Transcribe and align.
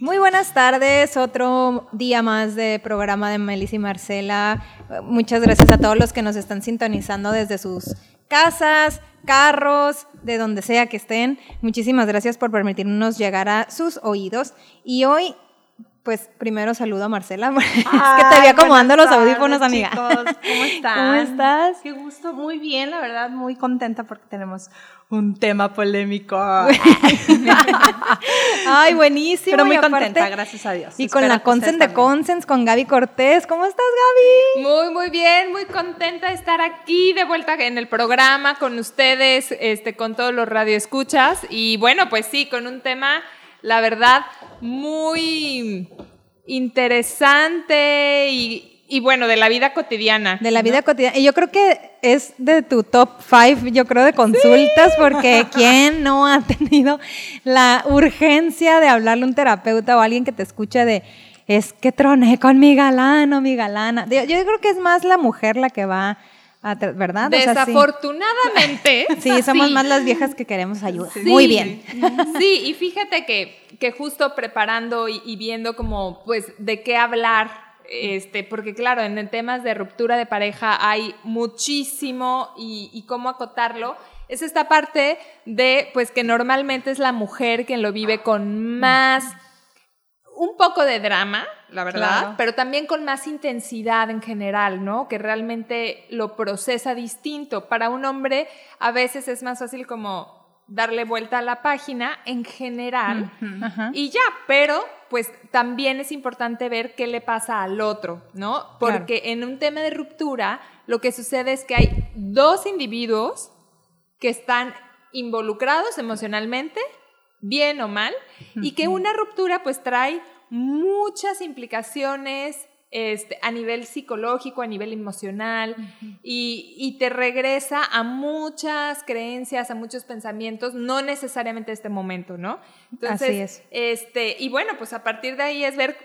Muy 0.00 0.16
buenas 0.16 0.54
tardes, 0.54 1.18
otro 1.18 1.86
día 1.92 2.22
más 2.22 2.54
de 2.54 2.80
programa 2.82 3.30
de 3.30 3.36
Melissa 3.36 3.76
y 3.76 3.78
Marcela. 3.78 4.64
Muchas 5.02 5.42
gracias 5.42 5.70
a 5.70 5.76
todos 5.76 5.98
los 5.98 6.14
que 6.14 6.22
nos 6.22 6.36
están 6.36 6.62
sintonizando 6.62 7.30
desde 7.30 7.58
sus 7.58 7.94
casas, 8.28 9.02
carros, 9.26 10.06
de 10.22 10.38
donde 10.38 10.62
sea 10.62 10.86
que 10.86 10.96
estén. 10.96 11.38
Muchísimas 11.60 12.06
gracias 12.06 12.38
por 12.38 12.50
permitirnos 12.50 13.18
llegar 13.18 13.50
a 13.50 13.70
sus 13.70 14.00
oídos. 14.02 14.54
Y 14.82 15.04
hoy 15.04 15.34
pues 16.04 16.28
primero 16.38 16.74
saludo 16.74 17.04
a 17.04 17.08
Marcela. 17.08 17.52
es 17.58 17.84
que 17.84 18.34
te 18.34 18.40
vi 18.42 18.46
acomodando 18.46 18.94
los 18.94 19.08
audífonos, 19.08 19.62
amiga. 19.62 19.90
¿cómo 19.94 20.10
estás? 20.64 20.96
¿Cómo 20.96 21.14
estás? 21.14 21.78
Qué 21.82 21.92
gusto, 21.92 22.34
muy 22.34 22.58
bien, 22.58 22.90
la 22.90 23.00
verdad, 23.00 23.30
muy 23.30 23.56
contenta 23.56 24.04
porque 24.04 24.24
tenemos 24.28 24.68
un 25.08 25.38
tema 25.38 25.72
polémico. 25.72 26.36
Ay, 28.66 28.94
buenísimo. 28.94 29.52
Pero 29.52 29.64
muy 29.64 29.78
contenta, 29.78 30.28
gracias 30.28 30.66
a 30.66 30.72
Dios. 30.72 30.94
Y 30.98 31.08
con 31.08 31.26
la 31.26 31.38
Consent 31.40 31.80
de 31.80 31.94
Consens, 31.94 32.44
con 32.44 32.66
Gaby 32.66 32.84
Cortés. 32.84 33.46
¿Cómo 33.46 33.64
estás, 33.64 33.86
Gaby? 34.56 34.66
Muy, 34.66 34.92
muy 34.92 35.10
bien, 35.10 35.52
muy 35.52 35.64
contenta 35.64 36.28
de 36.28 36.34
estar 36.34 36.60
aquí 36.60 37.14
de 37.14 37.24
vuelta 37.24 37.54
en 37.54 37.78
el 37.78 37.88
programa 37.88 38.56
con 38.56 38.78
ustedes, 38.78 39.54
este, 39.58 39.96
con 39.96 40.14
todos 40.14 40.34
los 40.34 40.46
radioescuchas. 40.48 41.46
Y 41.48 41.78
bueno, 41.78 42.10
pues 42.10 42.26
sí, 42.26 42.46
con 42.46 42.66
un 42.66 42.82
tema 42.82 43.22
la 43.64 43.80
verdad, 43.80 44.20
muy 44.60 45.88
interesante 46.46 48.28
y, 48.30 49.00
bueno, 49.00 49.26
de 49.26 49.36
la 49.36 49.48
vida 49.48 49.72
cotidiana. 49.72 50.38
De 50.42 50.50
la 50.50 50.60
vida 50.60 50.82
cotidiana. 50.82 51.16
Y 51.16 51.24
yo 51.24 51.32
creo 51.32 51.50
que 51.50 51.92
es 52.02 52.34
de 52.36 52.60
tu 52.60 52.82
top 52.82 53.22
five, 53.22 53.72
yo 53.72 53.86
creo, 53.86 54.04
de 54.04 54.12
consultas, 54.12 54.92
porque 54.98 55.46
¿quién 55.50 56.02
no 56.02 56.26
ha 56.26 56.42
tenido 56.42 57.00
la 57.44 57.82
urgencia 57.86 58.80
de 58.80 58.88
hablarle 58.88 59.24
a 59.24 59.28
un 59.28 59.34
terapeuta 59.34 59.96
o 59.96 60.00
alguien 60.00 60.26
que 60.26 60.32
te 60.32 60.42
escuche 60.42 60.84
de 60.84 61.02
es 61.46 61.72
que 61.72 61.90
troné 61.90 62.38
con 62.38 62.58
mi 62.58 62.74
galano, 62.74 63.40
mi 63.40 63.56
galana? 63.56 64.06
Yo, 64.10 64.24
yo 64.24 64.44
creo 64.44 64.60
que 64.60 64.68
es 64.68 64.78
más 64.78 65.04
la 65.04 65.16
mujer 65.16 65.56
la 65.56 65.70
que 65.70 65.86
va 65.86 66.18
¿verdad? 66.94 67.30
Desafortunadamente. 67.30 69.06
sí. 69.20 69.42
somos 69.42 69.70
más 69.70 69.84
las 69.86 70.04
viejas 70.04 70.34
que 70.34 70.46
queremos 70.46 70.82
ayuda. 70.82 71.10
Muy 71.24 71.46
bien. 71.46 71.82
Sí, 72.38 72.62
y 72.66 72.74
fíjate 72.74 73.26
que, 73.26 73.58
que 73.78 73.92
justo 73.92 74.34
preparando 74.34 75.08
y, 75.08 75.36
viendo 75.36 75.76
como, 75.76 76.22
pues, 76.24 76.52
de 76.58 76.82
qué 76.82 76.96
hablar, 76.96 77.50
este, 77.90 78.44
porque 78.44 78.74
claro, 78.74 79.02
en 79.02 79.28
temas 79.28 79.62
de 79.62 79.74
ruptura 79.74 80.16
de 80.16 80.26
pareja 80.26 80.78
hay 80.88 81.14
muchísimo 81.22 82.50
y, 82.56 82.90
y 82.92 83.02
cómo 83.02 83.28
acotarlo. 83.28 83.96
Es 84.28 84.40
esta 84.40 84.68
parte 84.68 85.18
de, 85.44 85.90
pues, 85.92 86.10
que 86.10 86.24
normalmente 86.24 86.90
es 86.90 86.98
la 86.98 87.12
mujer 87.12 87.66
quien 87.66 87.82
lo 87.82 87.92
vive 87.92 88.22
con 88.22 88.78
más 88.78 89.24
un 90.36 90.56
poco 90.56 90.84
de 90.84 91.00
drama, 91.00 91.44
la 91.68 91.84
verdad, 91.84 92.34
pero 92.36 92.54
también 92.54 92.86
con 92.86 93.04
más 93.04 93.26
intensidad 93.26 94.10
en 94.10 94.22
general, 94.22 94.84
¿no? 94.84 95.08
Que 95.08 95.18
realmente 95.18 96.06
lo 96.10 96.36
procesa 96.36 96.94
distinto. 96.94 97.68
Para 97.68 97.90
un 97.90 98.04
hombre 98.04 98.48
a 98.78 98.90
veces 98.90 99.28
es 99.28 99.42
más 99.42 99.58
fácil 99.58 99.86
como 99.86 100.44
darle 100.66 101.04
vuelta 101.04 101.38
a 101.38 101.42
la 101.42 101.62
página 101.62 102.18
en 102.24 102.44
general 102.44 103.30
y 103.92 104.10
ya, 104.10 104.22
pero 104.46 104.82
pues 105.10 105.30
también 105.50 106.00
es 106.00 106.10
importante 106.10 106.68
ver 106.68 106.94
qué 106.94 107.06
le 107.06 107.20
pasa 107.20 107.62
al 107.62 107.80
otro, 107.80 108.22
¿no? 108.32 108.78
Porque 108.80 109.22
en 109.26 109.44
un 109.44 109.58
tema 109.58 109.80
de 109.80 109.90
ruptura 109.90 110.60
lo 110.86 111.00
que 111.00 111.12
sucede 111.12 111.52
es 111.52 111.64
que 111.64 111.74
hay 111.74 112.10
dos 112.14 112.66
individuos 112.66 113.50
que 114.18 114.28
están 114.28 114.74
involucrados 115.12 115.98
emocionalmente 115.98 116.80
bien 117.44 117.80
o 117.80 117.88
mal, 117.88 118.14
y 118.56 118.72
que 118.72 118.88
una 118.88 119.12
ruptura 119.12 119.62
pues 119.62 119.82
trae 119.82 120.20
muchas 120.50 121.40
implicaciones 121.40 122.68
este, 122.90 123.38
a 123.42 123.50
nivel 123.50 123.84
psicológico, 123.84 124.62
a 124.62 124.66
nivel 124.66 124.92
emocional, 124.92 125.74
y, 126.22 126.96
te 126.98 127.08
regresa 127.10 127.82
a 127.84 128.02
muchas 128.04 129.02
creencias, 129.02 129.70
a 129.70 129.74
muchos 129.74 130.04
pensamientos, 130.04 130.74
no 130.74 131.02
necesariamente 131.02 131.72
este 131.72 131.88
momento, 131.88 132.38
¿no? 132.38 132.60
Entonces, 132.92 133.28
Así 133.28 133.40
es. 133.40 133.62
Este, 133.70 134.36
y 134.38 134.48
bueno, 134.48 134.74
pues 134.78 134.92
a 134.92 135.02
partir 135.02 135.36
de 135.36 135.42
ahí 135.42 135.64
es 135.64 135.76
ver 135.76 135.96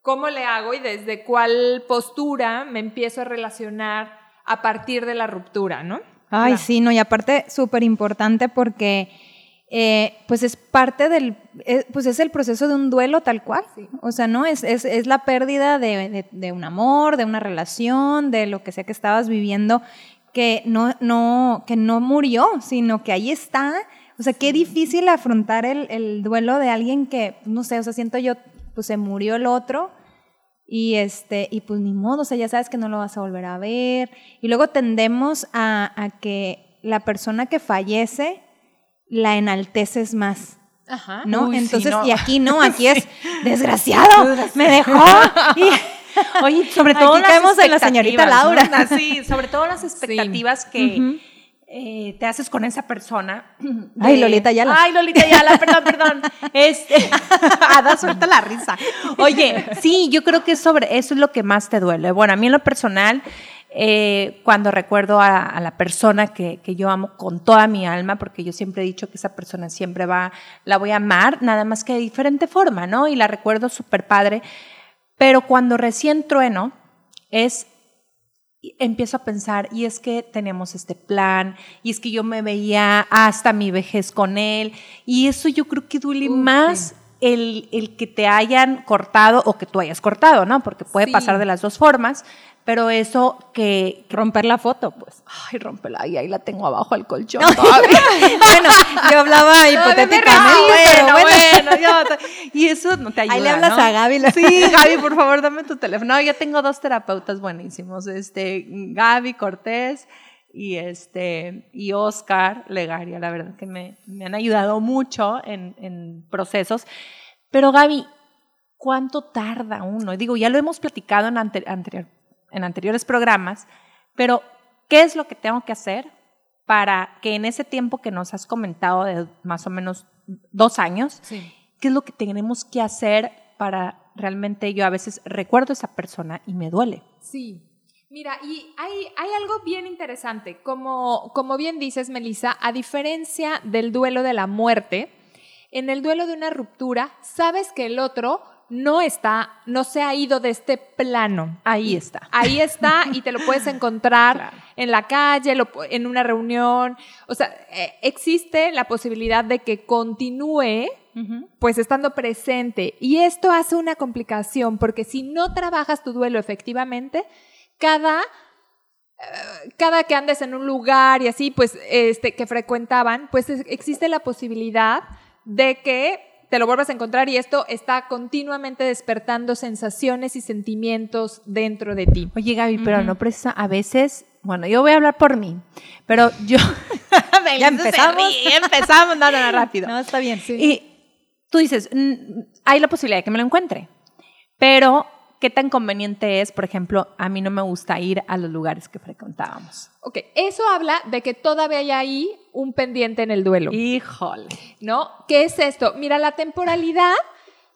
cómo 0.00 0.30
le 0.30 0.44
hago 0.44 0.72
y 0.72 0.78
desde 0.78 1.24
cuál 1.24 1.84
postura 1.86 2.64
me 2.64 2.80
empiezo 2.80 3.20
a 3.20 3.24
relacionar 3.24 4.18
a 4.46 4.62
partir 4.62 5.04
de 5.04 5.14
la 5.14 5.26
ruptura, 5.26 5.82
¿no? 5.82 6.00
Ay, 6.30 6.56
sí, 6.56 6.80
no, 6.80 6.90
y 6.90 6.98
aparte 6.98 7.44
súper 7.48 7.82
importante 7.82 8.48
porque 8.48 9.10
eh, 9.72 10.14
pues 10.26 10.42
es 10.42 10.56
parte 10.56 11.08
del, 11.08 11.36
eh, 11.64 11.86
pues 11.92 12.04
es 12.06 12.18
el 12.18 12.30
proceso 12.32 12.66
de 12.66 12.74
un 12.74 12.90
duelo 12.90 13.20
tal 13.20 13.44
cual. 13.44 13.64
O 14.02 14.10
sea, 14.10 14.26
¿no? 14.26 14.44
Es, 14.44 14.64
es, 14.64 14.84
es 14.84 15.06
la 15.06 15.24
pérdida 15.24 15.78
de, 15.78 16.26
de, 16.28 16.52
un 16.52 16.64
amor, 16.64 17.16
de 17.16 17.24
una 17.24 17.38
relación, 17.38 18.32
de 18.32 18.46
lo 18.46 18.64
que 18.64 18.72
sea 18.72 18.82
que 18.82 18.90
estabas 18.90 19.28
viviendo, 19.28 19.80
que 20.32 20.62
no, 20.66 20.96
no, 20.98 21.62
que 21.68 21.76
no 21.76 22.00
murió, 22.00 22.48
sino 22.60 23.04
que 23.04 23.12
ahí 23.12 23.30
está. 23.30 23.74
O 24.18 24.24
sea, 24.24 24.32
qué 24.32 24.52
difícil 24.52 25.08
afrontar 25.08 25.64
el, 25.64 25.86
el 25.88 26.24
duelo 26.24 26.58
de 26.58 26.68
alguien 26.68 27.06
que, 27.06 27.36
no 27.44 27.62
sé, 27.62 27.78
o 27.78 27.82
sea, 27.84 27.92
siento 27.92 28.18
yo, 28.18 28.34
pues 28.74 28.88
se 28.88 28.96
murió 28.96 29.36
el 29.36 29.46
otro 29.46 29.92
y 30.66 30.96
este 30.96 31.48
y 31.50 31.62
pues 31.62 31.80
ni 31.80 31.92
modo, 31.92 32.22
o 32.22 32.24
sea, 32.24 32.36
ya 32.36 32.48
sabes 32.48 32.68
que 32.68 32.76
no 32.76 32.88
lo 32.88 32.98
vas 32.98 33.16
a 33.16 33.20
volver 33.20 33.44
a 33.44 33.58
ver 33.58 34.10
y 34.40 34.46
luego 34.46 34.68
tendemos 34.68 35.48
a, 35.52 35.92
a 35.96 36.10
que 36.20 36.78
la 36.82 37.00
persona 37.00 37.46
que 37.46 37.58
fallece 37.58 38.40
la 39.10 39.36
enalteces 39.36 40.14
más. 40.14 40.56
Ajá. 40.88 41.22
¿No? 41.26 41.52
Entonces, 41.52 41.94
y 42.04 42.10
aquí 42.12 42.38
no, 42.38 42.62
aquí 42.62 42.86
es 42.86 43.06
desgraciado, 43.44 44.36
me 44.54 44.68
dejó. 44.68 45.04
Oye, 46.42 46.70
sobre 46.72 46.94
todo 46.94 47.14
aquí 47.14 47.22
caemos 47.22 47.58
en 47.58 47.70
la 47.70 47.78
señorita 47.78 48.26
Laura. 48.26 48.88
Sí, 48.88 49.22
sobre 49.24 49.46
todo 49.46 49.66
las 49.66 49.84
expectativas 49.84 50.64
que 50.64 51.20
eh, 51.68 52.16
te 52.18 52.26
haces 52.26 52.50
con 52.50 52.64
esa 52.64 52.88
persona. 52.88 53.44
Ay, 54.00 54.16
Lolita 54.16 54.50
Yala. 54.50 54.76
Ay, 54.76 54.92
Lolita 54.92 55.24
Yala, 55.24 55.56
perdón, 55.56 55.84
perdón. 55.84 56.22
Este, 56.52 57.08
Ada, 57.60 57.96
suelta 57.96 58.26
la 58.26 58.40
risa. 58.40 58.76
Oye, 59.18 59.66
sí, 59.80 60.08
yo 60.10 60.24
creo 60.24 60.42
que 60.42 60.56
sobre 60.56 60.98
eso 60.98 61.14
es 61.14 61.20
lo 61.20 61.30
que 61.30 61.44
más 61.44 61.68
te 61.68 61.78
duele. 61.78 62.10
Bueno, 62.10 62.32
a 62.32 62.36
mí 62.36 62.46
en 62.46 62.52
lo 62.52 62.64
personal, 62.64 63.22
eh, 63.72 64.40
cuando 64.44 64.72
recuerdo 64.72 65.20
a, 65.20 65.60
la 65.60 65.76
persona 65.76 66.28
que, 66.28 66.60
yo 66.74 66.90
amo 66.90 67.16
con 67.16 67.44
toda 67.44 67.66
mi 67.68 67.86
alma, 67.86 68.16
porque 68.16 68.42
yo 68.42 68.52
siempre 68.52 68.82
he 68.82 68.86
dicho 68.86 69.08
que 69.08 69.16
esa 69.16 69.36
persona 69.36 69.70
siempre 69.70 70.06
va, 70.06 70.32
la 70.64 70.76
voy 70.76 70.90
a 70.90 70.96
amar, 70.96 71.42
nada 71.42 71.64
más 71.64 71.84
que 71.84 71.92
de 71.92 72.00
diferente 72.00 72.48
forma, 72.48 72.86
¿no? 72.86 73.06
Y 73.06 73.14
la 73.14 73.28
recuerdo 73.28 73.68
súper 73.68 74.06
padre. 74.06 74.42
Pero 75.16 75.42
cuando 75.42 75.76
recién 75.76 76.26
trueno, 76.26 76.72
es 77.30 77.66
empiezo 78.78 79.16
a 79.16 79.24
pensar, 79.24 79.68
y 79.72 79.86
es 79.86 80.00
que 80.00 80.22
tenemos 80.22 80.74
este 80.74 80.94
plan, 80.94 81.56
y 81.82 81.90
es 81.90 82.00
que 82.00 82.10
yo 82.10 82.22
me 82.22 82.42
veía 82.42 83.06
hasta 83.08 83.52
mi 83.52 83.70
vejez 83.70 84.12
con 84.12 84.36
él, 84.36 84.72
y 85.06 85.28
eso 85.28 85.48
yo 85.48 85.64
creo 85.66 85.88
que 85.88 85.98
duele 85.98 86.28
más 86.28 86.94
el, 87.20 87.68
el, 87.72 87.96
que 87.96 88.06
te 88.06 88.26
hayan 88.26 88.82
cortado 88.82 89.42
o 89.46 89.56
que 89.56 89.66
tú 89.66 89.80
hayas 89.80 90.00
cortado, 90.00 90.44
¿no? 90.44 90.60
Porque 90.60 90.84
puede 90.84 91.10
pasar 91.10 91.38
de 91.38 91.44
las 91.44 91.60
dos 91.60 91.78
formas, 91.78 92.24
pero 92.64 92.90
eso 92.90 93.38
que, 93.54 94.06
Romper 94.10 94.44
la 94.44 94.58
foto, 94.58 94.90
pues. 94.90 95.22
Ay, 95.26 95.58
rompela, 95.58 96.06
y 96.06 96.16
ahí 96.16 96.28
la 96.28 96.40
tengo 96.40 96.66
abajo 96.66 96.94
al 96.94 97.06
colchón. 97.06 97.42
bueno, 97.56 98.70
yo 99.10 99.20
hablaba 99.20 99.68
hipotéticamente, 99.68 100.74
pero 100.94 101.12
bueno. 101.12 101.76
yo, 101.80 102.16
y 102.52 102.68
eso 102.68 102.96
no 102.96 103.12
te 103.12 103.22
ayuda, 103.22 103.34
Ahí 103.34 103.40
le 103.40 103.50
hablas 103.50 103.78
a 103.78 103.90
Gaby. 103.90 104.20
Sí, 104.32 104.64
Gaby, 104.70 104.98
por 104.98 105.14
favor, 105.14 105.40
dame 105.40 105.64
tu 105.64 105.76
teléfono. 105.76 106.14
No, 106.14 106.20
yo 106.20 106.34
tengo 106.34 106.60
dos 106.60 106.80
terapeutas 106.80 107.40
buenísimos, 107.40 108.06
este, 108.06 108.66
Gaby 108.68 109.34
Cortés 109.34 110.06
y 110.52 110.76
este 110.76 111.70
y 111.72 111.92
Oscar 111.92 112.64
Legaria, 112.68 113.20
la 113.20 113.30
verdad 113.30 113.56
que 113.56 113.66
me, 113.66 113.96
me 114.06 114.26
han 114.26 114.34
ayudado 114.34 114.80
mucho 114.80 115.40
en, 115.44 115.74
en 115.78 116.26
procesos. 116.28 116.86
Pero 117.50 117.72
Gaby, 117.72 118.06
¿cuánto 118.76 119.22
tarda 119.22 119.82
uno? 119.82 120.16
Digo, 120.16 120.36
ya 120.36 120.50
lo 120.50 120.58
hemos 120.58 120.78
platicado 120.78 121.28
en 121.28 121.38
anterior 121.38 122.06
en 122.52 122.64
anteriores 122.64 123.04
programas, 123.04 123.66
pero 124.14 124.42
¿qué 124.88 125.02
es 125.02 125.16
lo 125.16 125.26
que 125.26 125.34
tengo 125.34 125.62
que 125.62 125.72
hacer 125.72 126.10
para 126.66 127.18
que 127.22 127.34
en 127.34 127.44
ese 127.44 127.64
tiempo 127.64 127.98
que 127.98 128.10
nos 128.10 128.34
has 128.34 128.46
comentado 128.46 129.04
de 129.04 129.26
más 129.42 129.66
o 129.66 129.70
menos 129.70 130.06
dos 130.52 130.78
años, 130.78 131.20
qué 131.80 131.88
es 131.88 131.94
lo 131.94 132.02
que 132.02 132.12
tenemos 132.12 132.64
que 132.64 132.80
hacer 132.80 133.32
para 133.58 134.00
realmente 134.14 134.72
yo 134.74 134.84
a 134.86 134.90
veces 134.90 135.20
recuerdo 135.24 135.72
a 135.72 135.74
esa 135.74 135.94
persona 135.94 136.42
y 136.46 136.54
me 136.54 136.70
duele? 136.70 137.02
Sí. 137.20 137.66
Mira, 138.08 138.38
y 138.42 138.74
hay, 138.76 138.92
hay 139.16 139.30
algo 139.40 139.60
bien 139.64 139.86
interesante. 139.86 140.60
Como, 140.62 141.30
como 141.32 141.56
bien 141.56 141.78
dices, 141.78 142.10
Melissa, 142.10 142.56
a 142.60 142.72
diferencia 142.72 143.60
del 143.62 143.92
duelo 143.92 144.24
de 144.24 144.32
la 144.32 144.48
muerte, 144.48 145.12
en 145.70 145.88
el 145.90 146.02
duelo 146.02 146.26
de 146.26 146.34
una 146.34 146.50
ruptura, 146.50 147.12
sabes 147.22 147.70
que 147.72 147.86
el 147.86 148.00
otro 148.00 148.42
no 148.70 149.00
está, 149.00 149.50
no 149.66 149.84
se 149.84 150.00
ha 150.00 150.14
ido 150.14 150.40
de 150.40 150.50
este 150.50 150.78
plano. 150.78 151.60
Ahí 151.64 151.94
está. 151.96 152.28
Ahí 152.32 152.60
está 152.60 153.04
y 153.12 153.20
te 153.20 153.32
lo 153.32 153.40
puedes 153.40 153.66
encontrar 153.66 154.36
Claro. 154.36 154.56
en 154.76 154.90
la 154.90 155.06
calle, 155.08 155.54
lo 155.54 155.68
en 155.90 156.06
una 156.06 156.22
reunión. 156.22 156.96
O 157.28 157.34
sea, 157.34 157.48
eh, 157.70 157.94
existe 158.02 158.72
la 158.72 158.84
posibilidad 158.84 159.44
de 159.44 159.58
que 159.58 159.84
continúe 159.84 160.86
pues 161.58 161.76
estando 161.76 162.14
presente. 162.14 162.94
Y 163.00 163.18
esto 163.18 163.50
hace 163.50 163.76
una 163.76 163.96
complicación 163.96 164.78
porque 164.78 165.04
si 165.04 165.22
no 165.22 165.52
trabajas 165.52 166.02
tu 166.02 166.12
duelo 166.14 166.38
efectivamente, 166.38 167.24
cada 167.78 168.20
eh, 169.18 169.68
cada 169.76 170.04
que 170.04 170.14
andes 170.14 170.40
en 170.40 170.54
un 170.54 170.66
lugar 170.66 171.20
y 171.20 171.28
así, 171.28 171.50
pues, 171.50 171.76
este, 171.90 172.34
que 172.34 172.46
frecuentaban, 172.46 173.28
pues 173.30 173.50
es- 173.50 173.64
existe 173.68 174.08
la 174.08 174.20
posibilidad 174.20 175.02
de 175.44 175.82
que 175.82 176.20
te 176.50 176.58
lo 176.58 176.66
vuelvas 176.66 176.90
a 176.90 176.92
encontrar 176.92 177.28
y 177.28 177.36
esto 177.36 177.64
está 177.68 178.08
continuamente 178.08 178.84
despertando 178.84 179.54
sensaciones 179.54 180.36
y 180.36 180.40
sentimientos 180.40 181.42
dentro 181.46 181.94
de 181.94 182.06
ti. 182.06 182.30
Oye, 182.36 182.54
Gaby, 182.54 182.78
pero 182.78 183.02
no 183.02 183.14
precisa, 183.14 183.50
a 183.50 183.68
veces, 183.68 184.26
bueno, 184.42 184.66
yo 184.66 184.82
voy 184.82 184.92
a 184.92 184.96
hablar 184.96 185.16
por 185.16 185.36
mí, 185.36 185.56
pero 186.06 186.30
yo... 186.46 186.58
Ya 187.58 187.68
empezamos. 187.68 188.22
Ya 188.44 188.58
empezamos, 188.58 189.16
no, 189.16 189.30
no, 189.30 189.40
no, 189.40 189.52
rápido. 189.52 189.88
No, 189.88 189.98
está 189.98 190.18
bien. 190.18 190.40
Y 190.48 190.82
tú 191.50 191.58
dices, 191.58 191.88
"Mm, 191.92 192.42
hay 192.64 192.78
la 192.80 192.88
posibilidad 192.88 193.18
de 193.18 193.24
que 193.24 193.30
me 193.30 193.38
lo 193.38 193.44
encuentre, 193.44 193.88
pero 194.58 195.06
¿qué 195.40 195.50
tan 195.50 195.70
conveniente 195.70 196.40
es, 196.40 196.52
por 196.52 196.64
ejemplo, 196.64 197.08
a 197.18 197.28
mí 197.28 197.40
no 197.40 197.50
me 197.50 197.62
gusta 197.62 197.98
ir 197.98 198.22
a 198.28 198.36
los 198.36 198.50
lugares 198.50 198.88
que 198.88 198.98
frecuentábamos? 198.98 199.90
Ok, 200.00 200.18
eso 200.34 200.62
habla 200.68 201.00
de 201.10 201.22
que 201.22 201.34
todavía 201.34 201.78
hay 201.78 201.90
ahí 201.90 202.40
un 202.52 202.72
pendiente 202.72 203.22
en 203.22 203.30
el 203.30 203.42
duelo. 203.42 203.72
Híjole. 203.72 204.48
¿no? 204.80 205.10
¿Qué 205.26 205.44
es 205.44 205.58
esto? 205.58 205.94
Mira, 205.96 206.18
la 206.18 206.32
temporalidad, 206.32 207.14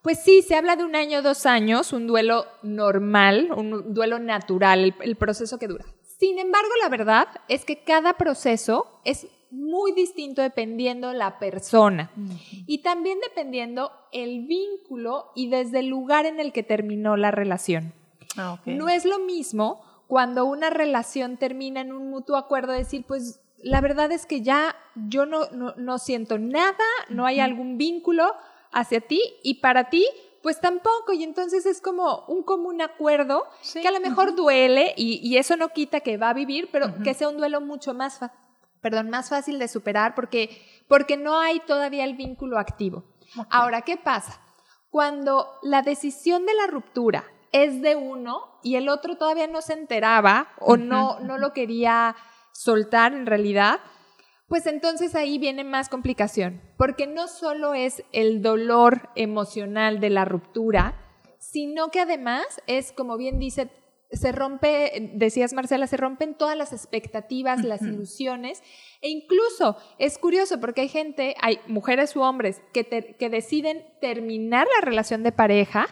pues 0.02 0.22
sí, 0.22 0.42
se 0.42 0.54
habla 0.54 0.76
de 0.76 0.84
un 0.84 0.94
año, 0.94 1.22
dos 1.22 1.46
años, 1.46 1.92
un 1.92 2.06
duelo 2.06 2.46
normal, 2.62 3.50
un 3.56 3.94
duelo 3.94 4.18
natural, 4.18 4.84
el, 4.84 4.94
el 5.00 5.16
proceso 5.16 5.58
que 5.58 5.68
dura. 5.68 5.84
Sin 6.18 6.38
embargo, 6.38 6.70
la 6.82 6.88
verdad 6.88 7.28
es 7.48 7.64
que 7.64 7.82
cada 7.82 8.14
proceso 8.14 9.00
es 9.04 9.26
muy 9.54 9.92
distinto 9.92 10.42
dependiendo 10.42 11.12
la 11.12 11.38
persona 11.38 12.10
y 12.66 12.78
también 12.78 13.18
dependiendo 13.20 13.92
el 14.12 14.46
vínculo 14.46 15.30
y 15.34 15.48
desde 15.48 15.80
el 15.80 15.86
lugar 15.88 16.26
en 16.26 16.40
el 16.40 16.52
que 16.52 16.62
terminó 16.62 17.16
la 17.16 17.30
relación. 17.30 17.92
Ah. 18.36 18.58
No 18.66 18.88
es 18.88 19.04
lo 19.04 19.18
mismo 19.20 19.80
cuando 20.06 20.44
una 20.44 20.70
relación 20.70 21.36
termina 21.36 21.80
en 21.80 21.92
un 21.92 22.10
mutuo 22.10 22.36
acuerdo 22.36 22.72
de 22.72 22.78
decir, 22.78 23.04
pues 23.06 23.40
la 23.58 23.80
verdad 23.80 24.12
es 24.12 24.26
que 24.26 24.42
ya 24.42 24.74
yo 25.08 25.24
no, 25.26 25.48
no, 25.52 25.74
no 25.76 25.98
siento 25.98 26.38
nada, 26.38 26.76
no 27.08 27.24
hay 27.26 27.40
algún 27.40 27.78
vínculo 27.78 28.32
hacia 28.72 29.00
ti 29.00 29.20
y 29.42 29.54
para 29.60 29.88
ti, 29.88 30.04
pues 30.42 30.60
tampoco. 30.60 31.12
Y 31.14 31.22
entonces 31.24 31.64
es 31.64 31.80
como 31.80 32.24
un 32.28 32.42
común 32.42 32.82
acuerdo 32.82 33.44
Sí. 33.62 33.80
que 33.80 33.88
a 33.88 33.92
lo 33.92 34.00
mejor 34.00 34.34
duele 34.34 34.92
y, 34.96 35.20
y 35.26 35.38
eso 35.38 35.56
no 35.56 35.70
quita 35.70 36.00
que 36.00 36.18
va 36.18 36.30
a 36.30 36.34
vivir, 36.34 36.68
pero 36.70 36.92
que 37.02 37.14
sea 37.14 37.28
un 37.30 37.38
duelo 37.38 37.60
mucho 37.62 37.94
más, 37.94 38.20
perdón, 38.84 39.08
más 39.08 39.30
fácil 39.30 39.58
de 39.58 39.66
superar 39.66 40.14
porque, 40.14 40.60
porque 40.88 41.16
no 41.16 41.40
hay 41.40 41.58
todavía 41.60 42.04
el 42.04 42.16
vínculo 42.16 42.58
activo. 42.58 43.06
Ahora, 43.48 43.80
¿qué 43.80 43.96
pasa? 43.96 44.42
Cuando 44.90 45.48
la 45.62 45.80
decisión 45.80 46.44
de 46.44 46.52
la 46.52 46.66
ruptura 46.66 47.24
es 47.50 47.80
de 47.80 47.96
uno 47.96 48.58
y 48.62 48.76
el 48.76 48.90
otro 48.90 49.16
todavía 49.16 49.46
no 49.46 49.62
se 49.62 49.72
enteraba 49.72 50.48
o 50.58 50.76
no, 50.76 51.18
no 51.20 51.38
lo 51.38 51.54
quería 51.54 52.14
soltar 52.52 53.14
en 53.14 53.24
realidad, 53.24 53.80
pues 54.48 54.66
entonces 54.66 55.14
ahí 55.14 55.38
viene 55.38 55.64
más 55.64 55.88
complicación, 55.88 56.60
porque 56.76 57.06
no 57.06 57.26
solo 57.26 57.72
es 57.72 58.04
el 58.12 58.42
dolor 58.42 59.08
emocional 59.16 59.98
de 59.98 60.10
la 60.10 60.26
ruptura, 60.26 61.00
sino 61.38 61.88
que 61.88 62.00
además 62.00 62.44
es, 62.66 62.92
como 62.92 63.16
bien 63.16 63.38
dice, 63.38 63.70
se 64.10 64.30
rompe, 64.32 65.10
decías 65.14 65.52
Marcela, 65.54 65.86
se 65.86 65.96
rompen 65.96 66.34
todas 66.34 66.56
las 66.56 66.72
expectativas, 66.72 67.64
las 67.64 67.82
ilusiones, 67.82 68.62
e 69.00 69.08
incluso 69.08 69.76
es 69.98 70.18
curioso 70.18 70.60
porque 70.60 70.82
hay 70.82 70.88
gente, 70.88 71.34
hay 71.40 71.58
mujeres 71.66 72.14
u 72.14 72.20
hombres 72.20 72.60
que, 72.72 72.84
te- 72.84 73.16
que 73.16 73.28
deciden 73.30 73.84
terminar 74.00 74.66
la 74.76 74.80
relación 74.84 75.22
de 75.22 75.32
pareja 75.32 75.86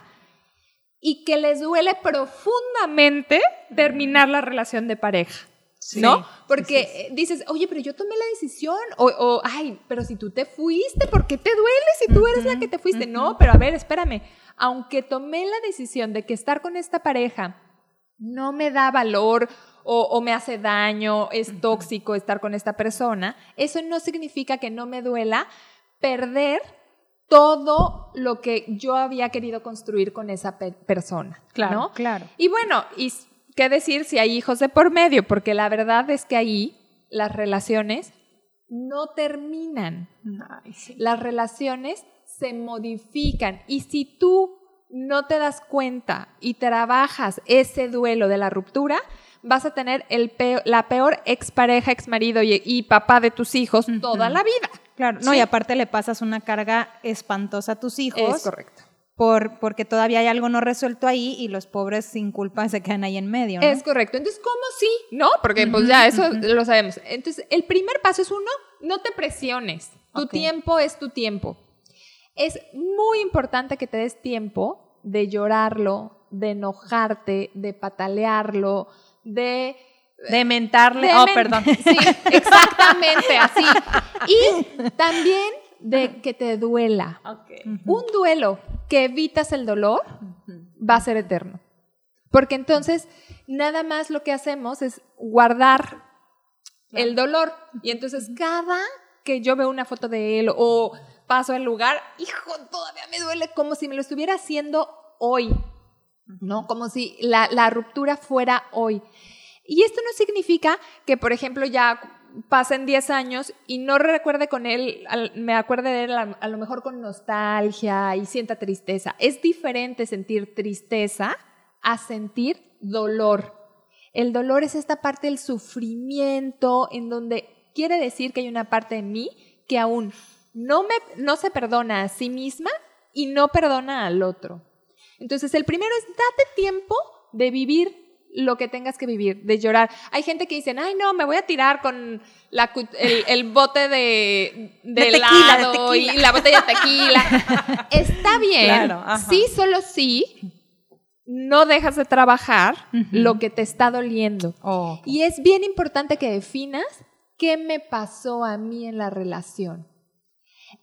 y 1.01 1.25
que 1.25 1.35
les 1.37 1.59
duele 1.59 1.95
profundamente 2.01 3.41
terminar 3.75 4.29
la 4.29 4.41
relación 4.41 4.87
de 4.87 4.95
pareja. 4.95 5.47
¿No? 5.97 6.25
Porque 6.47 7.09
dices, 7.11 7.43
oye, 7.49 7.67
pero 7.67 7.81
yo 7.81 7.93
tomé 7.93 8.15
la 8.15 8.25
decisión. 8.33 8.77
O, 8.95 9.07
o, 9.07 9.41
ay, 9.43 9.77
pero 9.89 10.01
si 10.05 10.15
tú 10.15 10.31
te 10.31 10.45
fuiste, 10.45 11.07
¿por 11.07 11.27
qué 11.27 11.37
te 11.37 11.53
duele 11.53 11.85
si 11.99 12.13
tú 12.13 12.25
eres 12.25 12.45
la 12.45 12.57
que 12.57 12.69
te 12.69 12.79
fuiste? 12.79 13.05
No, 13.05 13.37
pero 13.37 13.51
a 13.51 13.57
ver, 13.57 13.73
espérame. 13.73 14.21
Aunque 14.55 15.01
tomé 15.03 15.45
la 15.45 15.59
decisión 15.67 16.13
de 16.13 16.25
que 16.25 16.33
estar 16.33 16.61
con 16.61 16.77
esta 16.77 17.03
pareja 17.03 17.61
no 18.23 18.53
me 18.53 18.71
da 18.71 18.89
valor 18.91 19.49
o, 19.83 20.01
o 20.03 20.21
me 20.21 20.31
hace 20.31 20.57
daño, 20.57 21.29
es 21.31 21.59
tóxico 21.59 22.15
estar 22.15 22.39
con 22.39 22.53
esta 22.53 22.73
persona, 22.73 23.35
eso 23.57 23.81
no 23.81 23.99
significa 23.99 24.57
que 24.57 24.69
no 24.71 24.85
me 24.85 25.01
duela 25.01 25.47
perder 25.99 26.61
todo 27.27 28.11
lo 28.13 28.41
que 28.41 28.65
yo 28.67 28.95
había 28.95 29.29
querido 29.29 29.63
construir 29.63 30.13
con 30.13 30.29
esa 30.29 30.57
pe- 30.57 30.71
persona. 30.71 31.41
Claro, 31.53 31.79
¿no? 31.79 31.91
claro. 31.91 32.25
Y 32.37 32.47
bueno, 32.47 32.83
y 32.97 33.11
qué 33.55 33.69
decir 33.69 34.05
si 34.05 34.19
hay 34.19 34.31
hijos 34.37 34.59
de 34.59 34.69
por 34.69 34.91
medio, 34.91 35.23
porque 35.27 35.53
la 35.53 35.67
verdad 35.69 36.09
es 36.09 36.25
que 36.25 36.35
ahí 36.37 36.77
las 37.09 37.35
relaciones 37.35 38.13
no 38.69 39.07
terminan. 39.15 40.09
Ay, 40.63 40.73
sí. 40.73 40.95
Las 40.97 41.19
relaciones 41.19 42.05
se 42.25 42.53
modifican 42.53 43.61
y 43.67 43.81
si 43.81 44.05
tú 44.05 44.57
no 44.95 45.25
te 45.25 45.39
das 45.39 45.59
cuenta 45.61 46.29
y 46.39 46.53
trabajas 46.53 47.41
ese 47.45 47.87
duelo 47.89 48.27
de 48.27 48.37
la 48.37 48.51
ruptura, 48.51 48.97
vas 49.41 49.65
a 49.65 49.73
tener 49.73 50.05
el 50.09 50.29
peo- 50.29 50.61
la 50.65 50.87
peor 50.87 51.19
expareja, 51.25 51.91
exmarido 51.91 52.43
y, 52.43 52.61
y 52.63 52.83
papá 52.83 53.19
de 53.19 53.31
tus 53.31 53.55
hijos 53.55 53.87
toda 54.01 54.29
la 54.29 54.43
vida. 54.43 54.69
Claro, 54.95 55.19
no, 55.23 55.31
Sí. 55.31 55.37
y 55.37 55.41
aparte 55.41 55.75
le 55.75 55.87
pasas 55.87 56.21
una 56.21 56.41
carga 56.41 56.99
espantosa 57.01 57.71
a 57.71 57.79
tus 57.79 57.97
hijos. 57.97 58.37
Es 58.37 58.43
correcto. 58.43 58.83
Por, 59.15 59.59
porque 59.59 59.83
todavía 59.83 60.19
hay 60.19 60.27
algo 60.27 60.47
no 60.49 60.61
resuelto 60.61 61.07
ahí 61.07 61.35
y 61.39 61.47
los 61.47 61.65
pobres 61.65 62.05
sin 62.05 62.31
culpa 62.31 62.69
se 62.69 62.81
quedan 62.81 63.03
ahí 63.03 63.17
en 63.17 63.29
medio. 63.29 63.61
¿no? 63.61 63.67
Es 63.67 63.81
correcto. 63.83 64.17
Entonces, 64.17 64.39
¿cómo 64.43 64.55
sí? 64.79 64.87
¿No? 65.11 65.29
Porque 65.41 65.65
pues 65.67 65.87
ya 65.87 66.05
eso 66.07 66.29
lo 66.29 66.65
sabemos. 66.65 66.99
Entonces, 67.05 67.45
el 67.49 67.63
primer 67.63 67.99
paso 68.01 68.21
es 68.21 68.29
uno, 68.31 68.49
no 68.81 68.99
te 69.01 69.11
presiones. 69.11 69.91
Tu 70.13 70.27
tiempo 70.27 70.77
es 70.79 70.97
tu 70.99 71.09
tiempo. 71.09 71.57
Es 72.35 72.59
muy 72.73 73.19
importante 73.21 73.77
que 73.77 73.85
te 73.87 73.97
des 73.97 74.19
tiempo 74.21 74.82
de 75.03 75.27
llorarlo, 75.27 76.27
de 76.31 76.51
enojarte, 76.51 77.51
de 77.53 77.73
patalearlo, 77.73 78.87
de... 79.23 79.75
De 80.29 80.45
mentarle. 80.45 81.07
de 81.07 81.13
oh, 81.15 81.25
men- 81.25 81.35
perdón. 81.35 81.63
Sí, 81.65 81.97
exactamente, 82.31 83.37
así. 83.37 83.63
Y 84.27 84.89
también 84.91 85.53
de 85.79 86.21
que 86.21 86.33
te 86.33 86.57
duela. 86.57 87.21
Un 87.85 88.03
duelo 88.13 88.59
que 88.89 89.03
evitas 89.03 89.51
el 89.51 89.65
dolor 89.65 90.01
va 90.79 90.95
a 90.95 91.01
ser 91.01 91.17
eterno. 91.17 91.59
Porque 92.31 92.55
entonces 92.55 93.07
nada 93.47 93.83
más 93.83 94.09
lo 94.09 94.23
que 94.23 94.31
hacemos 94.31 94.81
es 94.81 95.01
guardar 95.17 96.03
el 96.93 97.15
dolor. 97.15 97.51
Y 97.81 97.91
entonces 97.91 98.31
cada 98.35 98.79
que 99.23 99.41
yo 99.41 99.55
veo 99.55 99.69
una 99.69 99.85
foto 99.85 100.07
de 100.07 100.39
él 100.39 100.49
o 100.55 100.93
paso 101.27 101.53
el 101.53 101.63
lugar, 101.63 102.01
hijo, 102.17 102.51
todavía 102.71 103.03
me 103.11 103.19
duele 103.19 103.49
como 103.55 103.75
si 103.75 103.87
me 103.87 103.95
lo 103.95 104.01
estuviera 104.01 104.35
haciendo 104.35 104.89
hoy. 105.19 105.49
¿No? 106.39 106.67
Como 106.67 106.87
si 106.89 107.17
la, 107.19 107.49
la 107.51 107.69
ruptura 107.69 108.15
fuera 108.15 108.63
hoy. 108.71 109.01
Y 109.65 109.83
esto 109.83 110.01
no 110.03 110.11
significa 110.15 110.79
que, 111.05 111.17
por 111.17 111.33
ejemplo, 111.33 111.65
ya 111.65 111.99
pasen 112.49 112.85
10 112.85 113.09
años 113.09 113.53
y 113.67 113.77
no 113.77 113.97
recuerde 113.97 114.47
con 114.47 114.65
él, 114.65 115.05
me 115.35 115.53
acuerde 115.53 115.89
de 115.89 116.03
él 116.05 116.13
a, 116.13 116.21
a 116.21 116.47
lo 116.47 116.57
mejor 116.57 116.81
con 116.81 117.01
nostalgia 117.01 118.15
y 118.15 118.25
sienta 118.25 118.57
tristeza. 118.57 119.15
Es 119.19 119.41
diferente 119.41 120.05
sentir 120.05 120.55
tristeza 120.55 121.37
a 121.81 121.97
sentir 121.97 122.77
dolor. 122.81 123.53
El 124.13 124.33
dolor 124.33 124.63
es 124.63 124.75
esta 124.75 125.01
parte 125.01 125.27
del 125.27 125.37
sufrimiento 125.37 126.87
en 126.91 127.09
donde 127.09 127.49
quiere 127.73 127.99
decir 127.99 128.33
que 128.33 128.41
hay 128.41 128.47
una 128.47 128.69
parte 128.69 128.95
de 128.95 129.01
mí 129.01 129.29
que 129.67 129.79
aún 129.79 130.13
no, 130.53 130.83
me, 130.83 130.95
no 131.17 131.35
se 131.35 131.51
perdona 131.51 132.03
a 132.03 132.09
sí 132.09 132.29
misma 132.29 132.69
y 133.13 133.27
no 133.27 133.49
perdona 133.49 134.05
al 134.05 134.23
otro. 134.23 134.61
Entonces, 135.19 135.53
el 135.53 135.65
primero 135.65 135.91
es 135.97 136.07
date 136.07 136.49
tiempo 136.55 136.95
de 137.31 137.51
vivir 137.51 138.03
lo 138.35 138.57
que 138.57 138.67
tengas 138.67 138.97
que 138.97 139.05
vivir, 139.05 139.43
de 139.43 139.59
llorar. 139.59 139.89
Hay 140.11 140.23
gente 140.23 140.47
que 140.47 140.55
dice, 140.55 140.75
ay, 140.77 140.95
no, 140.95 141.13
me 141.13 141.23
voy 141.23 141.35
a 141.35 141.43
tirar 141.43 141.81
con 141.81 142.21
la, 142.49 142.71
el, 142.97 143.23
el 143.27 143.51
bote 143.51 143.87
de, 143.87 144.79
de, 144.83 145.01
De 145.01 145.11
tequila, 145.11 145.27
helado 145.57 145.95
y 145.95 146.11
la 146.17 146.31
botella 146.31 146.61
de 146.61 146.73
tequila. 146.73 147.87
Está 147.91 148.39
bien. 148.39 148.65
Claro, 148.65 149.03
sí, 149.29 149.45
solo 149.55 149.81
sí, 149.81 150.25
no 151.25 151.65
dejas 151.65 151.95
de 151.95 152.05
trabajar 152.05 152.75
lo 153.11 153.39
que 153.39 153.49
te 153.49 153.61
está 153.61 153.91
doliendo. 153.91 154.55
Oh, 154.61 155.01
Y 155.05 155.21
es 155.21 155.41
bien 155.41 155.63
importante 155.63 156.17
que 156.17 156.31
definas 156.31 156.85
qué 157.37 157.57
me 157.57 157.79
pasó 157.79 158.43
a 158.43 158.57
mí 158.57 158.87
en 158.87 158.97
la 158.97 159.09
relación. 159.09 159.87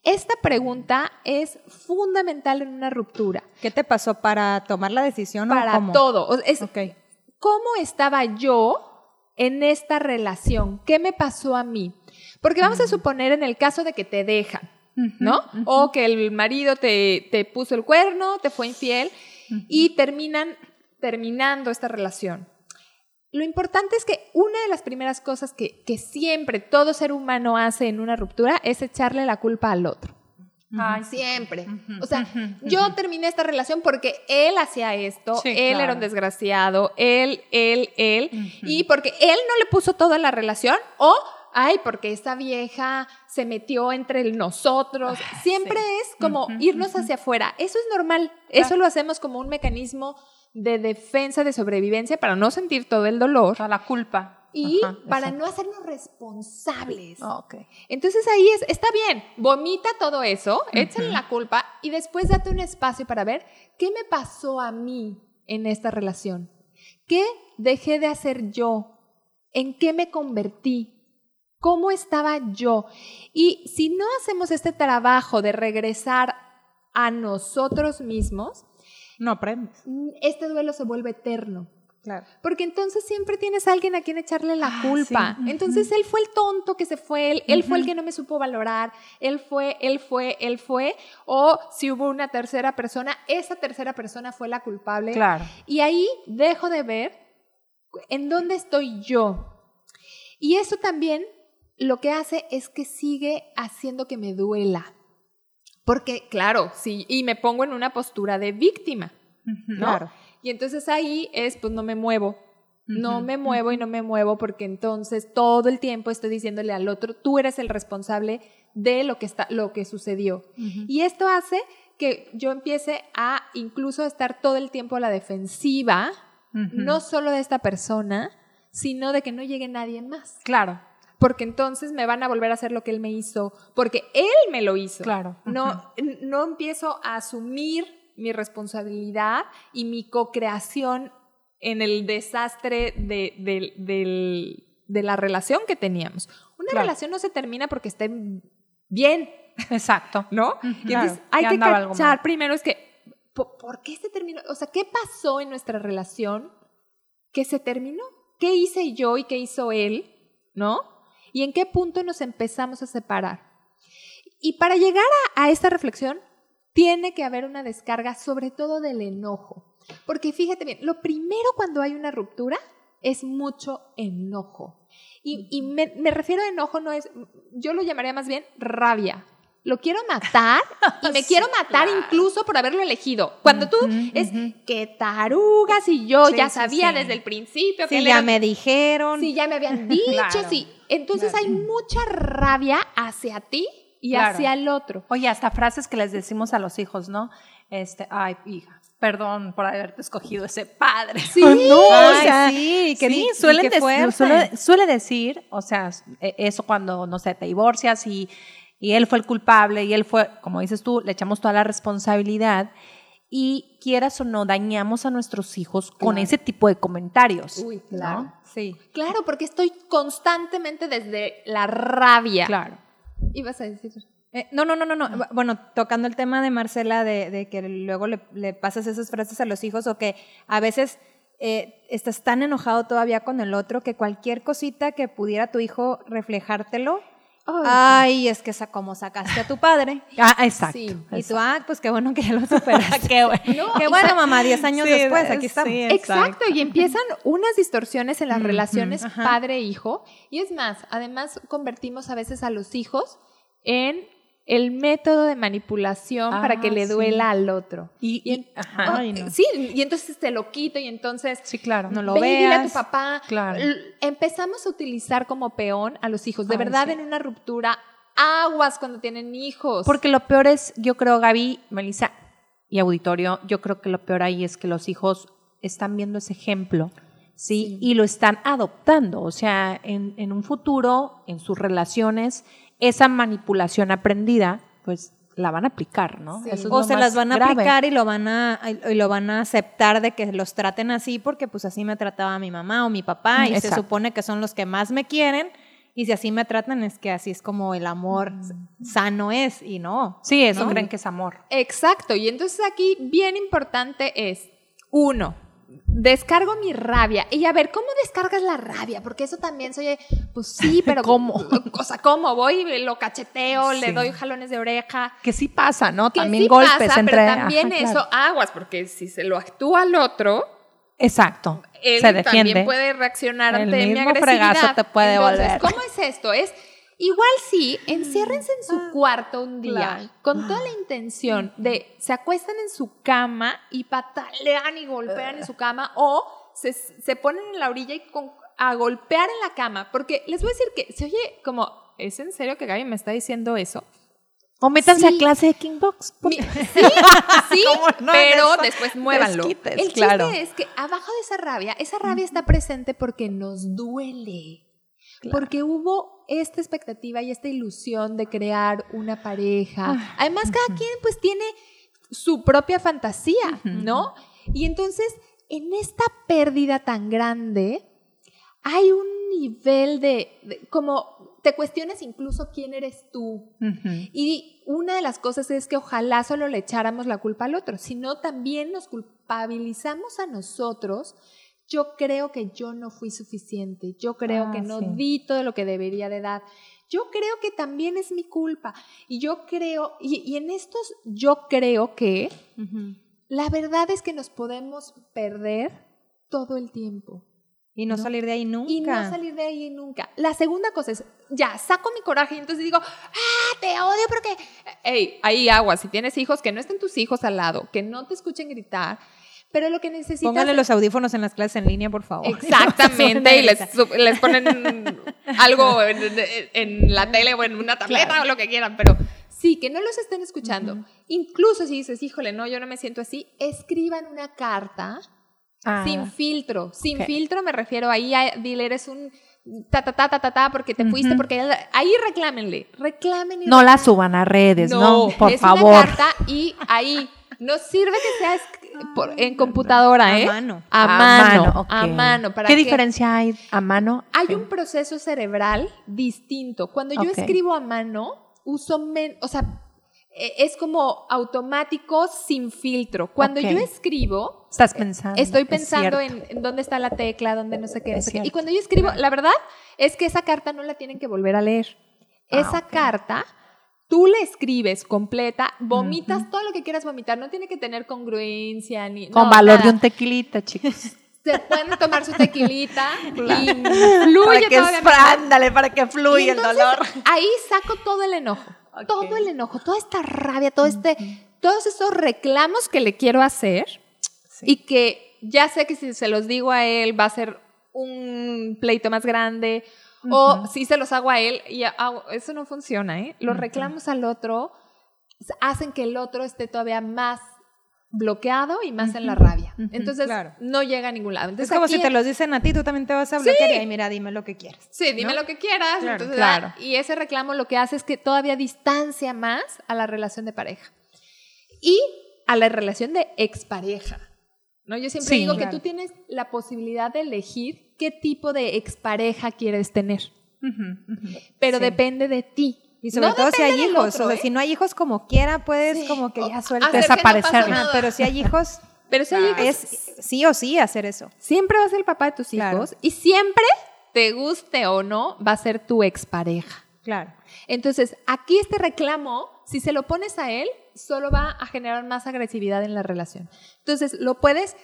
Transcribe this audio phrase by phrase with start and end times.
[0.03, 3.43] Esta pregunta es fundamental en una ruptura.
[3.61, 5.93] ¿Qué te pasó para tomar la decisión o Para cómo?
[5.93, 6.29] todo.
[6.29, 6.61] O es.
[7.39, 8.87] ¿Cómo estaba yo
[9.37, 10.81] en esta relación?
[10.85, 11.95] ¿Qué me pasó a mí?
[12.41, 14.71] Porque vamos a suponer en el caso de que te dejan,
[15.19, 15.43] ¿no?
[15.65, 19.11] O que el marido te, te puso el cuerno, te fue infiel
[19.69, 20.57] y terminan
[21.01, 22.47] terminando esta relación.
[23.33, 27.57] Lo importante es que una de las primeras cosas que, que siempre todo ser humano
[27.57, 30.15] hace en una ruptura es echarle la culpa al otro.
[30.79, 31.67] Ay, Siempre.
[32.01, 32.27] O sea,
[32.63, 37.91] yo terminé esta relación porque él hacía esto, Sí, él era un desgraciado, él, él,
[37.97, 38.31] él,
[38.63, 41.13] y porque él no le puso todo en la relación, o,
[41.53, 45.19] ay, porque esta vieja se metió entre nosotros.
[45.43, 47.55] Siempre es como irnos hacia afuera.
[47.59, 48.31] Eso es normal.
[48.49, 50.17] Eso lo hacemos como un mecanismo
[50.53, 54.49] de defensa, de sobrevivencia, para no sentir todo el dolor toda la culpa.
[54.53, 55.39] y Ajá, para exacto.
[55.39, 57.23] no hacernos responsables.
[57.23, 57.55] Ok.
[57.89, 62.59] Entonces ahí es, está bien, vomita todo eso, échale la culpa y después date un
[62.59, 63.45] espacio para ver
[63.79, 66.51] qué me pasó a mí en esta relación.
[67.07, 67.25] ¿Qué
[67.59, 68.99] dejé de hacer yo?
[69.53, 70.97] ¿En qué me convertí?
[71.59, 72.87] ¿Cómo estaba yo?
[73.33, 76.35] Y si no hacemos este trabajo de regresar
[76.95, 78.65] a nosotros mismos,
[79.21, 79.81] No aprendes.
[79.85, 81.69] mm, este duelo se vuelve eterno.
[82.03, 82.25] Claro.
[82.43, 85.37] Porque entonces siempre tienes a alguien a quien echarle la Ah, culpa.
[85.45, 85.51] sí.
[85.51, 88.11] Entonces él fue el tonto que se fue, él, él fue el que no me
[88.11, 90.97] supo valorar, él fue, él fue, él fue.
[91.27, 95.13] O si hubo una tercera persona, esa tercera persona fue la culpable.
[95.13, 95.45] Claro.
[95.67, 97.13] Y ahí dejo de ver
[98.09, 99.47] en dónde estoy yo.
[100.39, 101.23] Y eso también
[101.77, 104.95] lo que hace es que sigue haciendo que me duela.
[105.85, 109.13] Porque, claro, sí, y me pongo en una postura de víctima.
[109.45, 109.77] ¿no?
[109.79, 110.11] Claro.
[110.43, 112.37] Y entonces ahí es, pues no me muevo.
[112.87, 116.89] No me muevo y no me muevo porque entonces todo el tiempo estoy diciéndole al
[116.89, 118.41] otro, tú eres el responsable
[118.75, 120.43] de lo que, está, lo que sucedió.
[120.57, 121.61] Y esto hace
[121.99, 126.11] que yo empiece a incluso estar todo el tiempo a la defensiva,
[126.53, 128.31] no solo de esta persona,
[128.73, 130.41] sino de que no llegue nadie más.
[130.43, 130.81] Claro.
[131.21, 134.27] Porque entonces me van a volver a hacer lo que él me hizo, porque él
[134.51, 135.05] me lo hizo.
[135.05, 135.37] Claro.
[135.45, 137.85] No, no empiezo a asumir
[138.17, 141.13] mi responsabilidad y mi co-creación
[141.61, 146.29] en el desastre de, de- de la relación que teníamos.
[146.59, 146.85] Una Claro.
[146.87, 148.11] relación no se termina porque esté
[148.89, 149.31] bien,
[149.71, 150.27] Exacto.
[150.31, 150.55] ¿no?
[150.63, 152.77] Y Claro, entonces hay ya que cachar primero es que,
[153.35, 154.41] ¿por, por qué se terminó?
[154.49, 156.51] O sea, ¿qué pasó en nuestra relación
[157.33, 158.03] que se terminó?
[158.39, 160.17] ¿Qué hice yo y qué hizo él?
[160.55, 160.81] ¿No?
[161.33, 163.51] ¿Y en qué punto nos empezamos a separar?
[164.41, 165.05] Y para llegar
[165.37, 166.19] a, esta reflexión,
[166.73, 169.77] tiene que haber una descarga, sobre todo del enojo.
[170.07, 172.59] Porque fíjate bien, lo primero cuando hay una ruptura
[173.03, 174.89] es mucho enojo.
[175.23, 177.09] Y, y me, me refiero a enojo, no es,
[177.53, 179.27] yo lo llamaría más bien rabia.
[179.63, 180.61] Lo quiero matar
[181.03, 181.99] y me Sí, quiero matar claro.
[181.99, 183.35] incluso por haberlo elegido.
[183.43, 183.77] Cuando tú
[184.15, 184.31] es
[184.67, 186.95] que tarugas y yo Sí, ya sabía sí.
[186.95, 189.21] desde el principio que Sí, él ya era- me dijeron.
[189.21, 190.49] Sí, ya me habían dicho, Claro.
[190.49, 190.67] sí.
[190.89, 193.67] Entonces hay mucha rabia hacia ti
[194.01, 195.05] y hacia el otro.
[195.09, 197.31] Oye, hasta frases que les decimos a los hijos, ¿no?
[197.69, 201.21] Este, ay, hija, perdón por haberte escogido ese padre.
[201.21, 201.43] Sí.
[201.69, 203.71] no, o Ay, sea, sí, qué sí, suelen
[204.11, 205.91] suele, suele decir, o sea,
[206.21, 208.29] e- eso cuando, no sé, te divorcias y,
[208.81, 211.63] y él fue el culpable y él fue, como dices tú, le echamos toda la
[211.65, 212.71] responsabilidad
[213.29, 217.59] y quieras o no, dañamos a nuestros hijos con ese tipo de comentarios.
[217.59, 217.99] Uy, ¿no?
[217.99, 218.33] claro.
[218.43, 218.75] Sí.
[218.93, 222.47] Claro, porque estoy constantemente desde la rabia.
[222.47, 222.79] Claro.
[223.35, 223.93] Ibas a decir.
[224.33, 225.09] Eh, no, no, no, no, no.
[225.11, 229.11] Bu- Bueno, tocando el tema de Marcela, de, de que luego le, le pasas esas
[229.11, 230.17] frases a los hijos o que
[230.49, 230.99] a veces
[231.39, 236.01] eh, estás tan enojado todavía con el otro que cualquier cosita que pudiera tu hijo
[236.07, 237.01] reflejártelo,
[237.65, 240.03] ay, es que como sacaste a tu padre.
[240.19, 240.79] Ah, exacto.
[240.79, 240.97] Sí.
[241.13, 243.09] Y tú, ah, pues qué bueno que ya lo superaste.
[243.09, 243.73] Qué bueno.
[243.79, 245.73] qué bueno, mamá, 10 años Sí, después, aquí estamos.
[245.73, 250.05] Exacto, y empiezan unas distorsiones en las relaciones padre-hijo.
[250.31, 253.19] Y es más, además convertimos a veces a los hijos
[253.65, 254.07] en
[254.47, 256.93] el método de manipulación Ah, para que le sí.
[256.93, 257.91] duela al otro.
[258.01, 258.97] Y, Y y- en- ajá.
[258.99, 259.31] Ay, no.
[259.31, 259.45] Sí,
[259.75, 261.91] y entonces te lo quito y entonces Sí, claro.
[261.91, 262.73] No lo Ve y dile a tu veas.
[262.73, 263.23] papá.
[263.29, 263.61] Claro.
[264.01, 266.49] Empezamos a utilizar como peón a los hijos.
[266.49, 266.93] De Ay, verdad, sí.
[266.93, 267.79] en una ruptura,
[268.17, 269.87] aguas cuando tienen hijos.
[269.87, 272.11] Porque lo peor es, yo creo, Gaby, Melissa
[272.69, 275.29] y auditorio, yo creo que lo peor ahí es que los hijos
[275.63, 276.91] están viendo ese ejemplo
[277.35, 277.79] ¿sí?
[277.81, 279.23] Y lo están adoptando.
[279.23, 282.45] O sea, en, en un futuro, en sus relaciones,
[282.81, 286.43] esa manipulación aprendida, pues la van a aplicar, ¿no?
[286.43, 286.51] Sí.
[286.51, 287.53] Eso es o se las van a grave.
[287.53, 288.61] aplicar y lo van a
[288.91, 292.39] y lo van a aceptar de que los traten así porque pues así me trataba
[292.39, 295.05] mi mamá o mi papá Mm, y se supone que son los que más me
[295.05, 295.51] quieren
[295.95, 299.63] y si así me tratan es que así es como el amor s- sano es
[299.63, 300.19] y no.
[300.23, 300.71] Sí, eso ¿no?
[300.71, 301.39] creen que es amor.
[301.49, 304.51] Exacto, y entonces aquí bien importante es,
[304.91, 305.35] uno,
[305.87, 307.27] descargo mi rabia.
[307.31, 309.03] Y a ver, ¿cómo descargas la rabia?
[309.03, 309.99] Porque eso también soy,
[310.35, 311.35] pues sí, pero ¿Cómo?
[311.73, 312.35] O sea, ¿cómo?
[312.35, 315.15] Voy, lo cacheteo, le doy jalones de oreja.
[315.23, 316.13] Que sí pasa, ¿no?
[316.13, 317.17] Que También sí golpes pasa, entre...
[317.17, 318.09] Pero también Ajá, eso, claro.
[318.13, 320.47] aguas, porque si se lo actúa al otro,
[320.99, 321.63] Exacto.
[321.83, 322.51] él se defiende.
[322.53, 324.21] también puede reaccionar El ante mi agresividad.
[324.23, 325.61] fregazo te puede Entonces, volver.
[325.61, 326.33] ¿cómo es esto?
[326.33, 326.53] Es
[327.01, 330.11] igual sí, enciérrense en su cuarto un día Claro.
[330.23, 335.47] con toda la intención de se acuestan en su cama y patalean y golpean en
[335.47, 339.55] su cama o se, se ponen en la orilla y con- a golpear en la
[339.55, 342.85] cama, porque les voy a decir que se oye como ¿Es en serio que Gaby
[342.87, 343.85] me está diciendo eso?
[344.59, 345.15] O métanse Sí.
[345.15, 346.15] a clase de Kingbox.
[346.23, 346.39] Sí,
[347.51, 348.13] sí, ¿Cómo no?
[348.13, 349.45] pero después muévanlo.
[349.45, 350.29] desquites, El claro.
[350.31, 354.67] chiste es que abajo de esa rabia, esa rabia está presente porque nos duele.
[355.31, 359.91] Porque hubo esta expectativa y esta ilusión de crear una pareja.
[359.93, 361.45] Ah, Además, cada quien pues tiene
[362.11, 364.15] su propia fantasía, ¿no?
[364.55, 365.07] Y entonces,
[365.49, 367.85] en esta pérdida tan grande,
[368.63, 369.07] hay un
[369.39, 373.53] nivel de, de- como te cuestionas incluso quién eres tú,
[374.13, 377.79] y una de las cosas es que ojalá solo le echáramos la culpa al otro,
[377.79, 381.15] sino también nos culpabilizamos a nosotros.
[381.71, 384.87] Yo creo que yo no fui suficiente, yo creo Ah, que no sí.
[384.97, 386.43] di todo lo que debería de dar.
[386.91, 388.75] Yo creo que también es mi culpa.
[389.09, 392.29] Y yo creo, y, y en estos yo creo que
[393.29, 395.71] la verdad es que nos podemos perder
[396.29, 397.25] todo el tiempo
[397.77, 398.03] Y no, No.
[398.03, 398.73] salir de ahí nunca.
[398.73, 400.11] y no salir de ahí nunca.
[400.17, 404.37] La segunda cosa es, ya, saco mi coraje y entonces digo, ah, te odio porque...
[404.83, 408.07] Ey, ahí agua, si tienes hijos, que no estén tus hijos al lado, que no
[408.09, 408.99] te escuchen gritar,
[409.53, 410.23] pero lo que necesitas...
[410.23, 412.27] Pónganle los audífonos en las clases en línea, por favor.
[412.29, 413.59] Exactamente, y les,
[413.97, 415.01] les ponen
[415.39, 416.15] algo en, en-
[416.53, 418.97] en la tele o en una tableta o lo que quieran, pero
[419.29, 420.85] sí, que no los estén escuchando.
[421.09, 425.01] Incluso si dices, híjole, no, yo no me siento así, escriban una carta
[425.67, 426.71] Ah, sin filtro.
[426.73, 427.07] Sin ok.
[427.07, 429.13] filtro me refiero ahí a dile, eres un
[429.71, 431.39] ta ta ta ta ta, ta porque te fuiste, porque
[431.73, 435.75] ahí reclámenle, reclamen y no la suban a redes, no, por es favor.
[435.75, 437.11] Una carta y ahí
[437.41, 438.35] no sirve que sea
[438.95, 440.27] por- en computadora, A ¿eh?
[440.27, 440.63] mano.
[440.71, 442.35] A mano, a mano.
[442.35, 444.05] ¿para ¿Qué que- diferencia hay a mano?
[444.13, 446.69] Hay un proceso cerebral distinto.
[446.69, 449.43] Cuando yo escribo a mano, uso men, o sea,
[450.13, 453.13] eh, es como automático sin filtro.
[453.13, 455.23] Cuando yo escribo, Estás pensando.
[455.23, 457.95] Estoy es pensando en, en dónde está la tecla, dónde no sé qué.
[457.95, 458.23] no sé qué.
[458.25, 459.31] Y cuando yo escribo, la verdad
[459.79, 461.77] es que esa carta no la tienen que volver a leer.
[462.33, 463.25] Ah, esa carta,
[463.91, 467.19] tú la escribes completa, vomitas todo lo que quieras vomitar.
[467.19, 469.11] No tiene que tener congruencia ni.
[469.11, 469.65] Con no, valor nada.
[469.65, 470.75] de un tequilita, chicos.
[471.25, 475.19] Se pueden tomar su tequilita y para fluye que, todavía más.
[475.19, 476.79] ándale, para que Y fluya el dolor.
[477.05, 478.51] Ahí saco todo el enojo.
[478.87, 480.97] Todo el enojo, toda esta rabia, todo este,
[481.41, 483.67] todos estos reclamos que le quiero hacer
[484.41, 487.39] y que ya sé que si se los digo a él va a ser
[487.73, 489.65] un pleito más grande
[490.11, 493.17] o si se los hago a él y a- a- eso no funciona, ¿eh?
[493.21, 494.53] Los reclamos al otro
[495.41, 497.21] hacen que el otro esté todavía más
[497.93, 499.53] bloqueado y más en la rabia.
[499.73, 500.33] Entonces claro.
[500.41, 501.27] no llega a ningún lado.
[501.27, 503.19] Es Entonces, como aquí si te los dicen a ti, tú también te vas a
[503.19, 504.67] bloquear y ahí, mira, dime lo que quieras.
[504.71, 505.21] Sí, dime ¿no?
[505.21, 505.79] lo que quieras.
[505.81, 506.53] Claro, entonces, claro.
[506.57, 510.25] ah, Y ese reclamo lo que hace es que todavía distancia más a la relación
[510.25, 510.73] de pareja.
[511.61, 511.79] Y
[512.29, 513.99] a la relación de expareja.
[514.67, 514.79] ¿no?
[514.79, 515.51] Yo siempre Sí, digo claro.
[515.51, 520.13] que tú tienes la posibilidad de elegir qué tipo de expareja quieres tener.
[521.39, 521.65] Pero Sí.
[521.65, 522.59] depende de ti.
[522.83, 523.95] Y sobre No todo si hay hijos.
[523.95, 524.21] otro, o sea, ¿eh?
[524.23, 525.87] si no hay hijos como quiera, puedes Sí.
[525.89, 526.71] como que ya suelta.
[526.71, 527.49] que no Desaparecer.
[527.49, 527.71] nada.
[527.73, 531.11] pero si hay hijos, Pero si hay hijos, es sí o sí hacer eso.
[531.19, 532.57] siempre va a ser el papá de tus Claro.
[532.59, 533.45] hijos y siempre,
[533.93, 536.65] te guste o no, va a ser tu expareja.
[536.83, 537.13] Claro.
[537.49, 542.07] Entonces, aquí este reclamo, si se lo pones a él, solo va a generar más
[542.07, 543.29] agresividad en la relación.
[543.59, 544.57] Entonces, lo puedes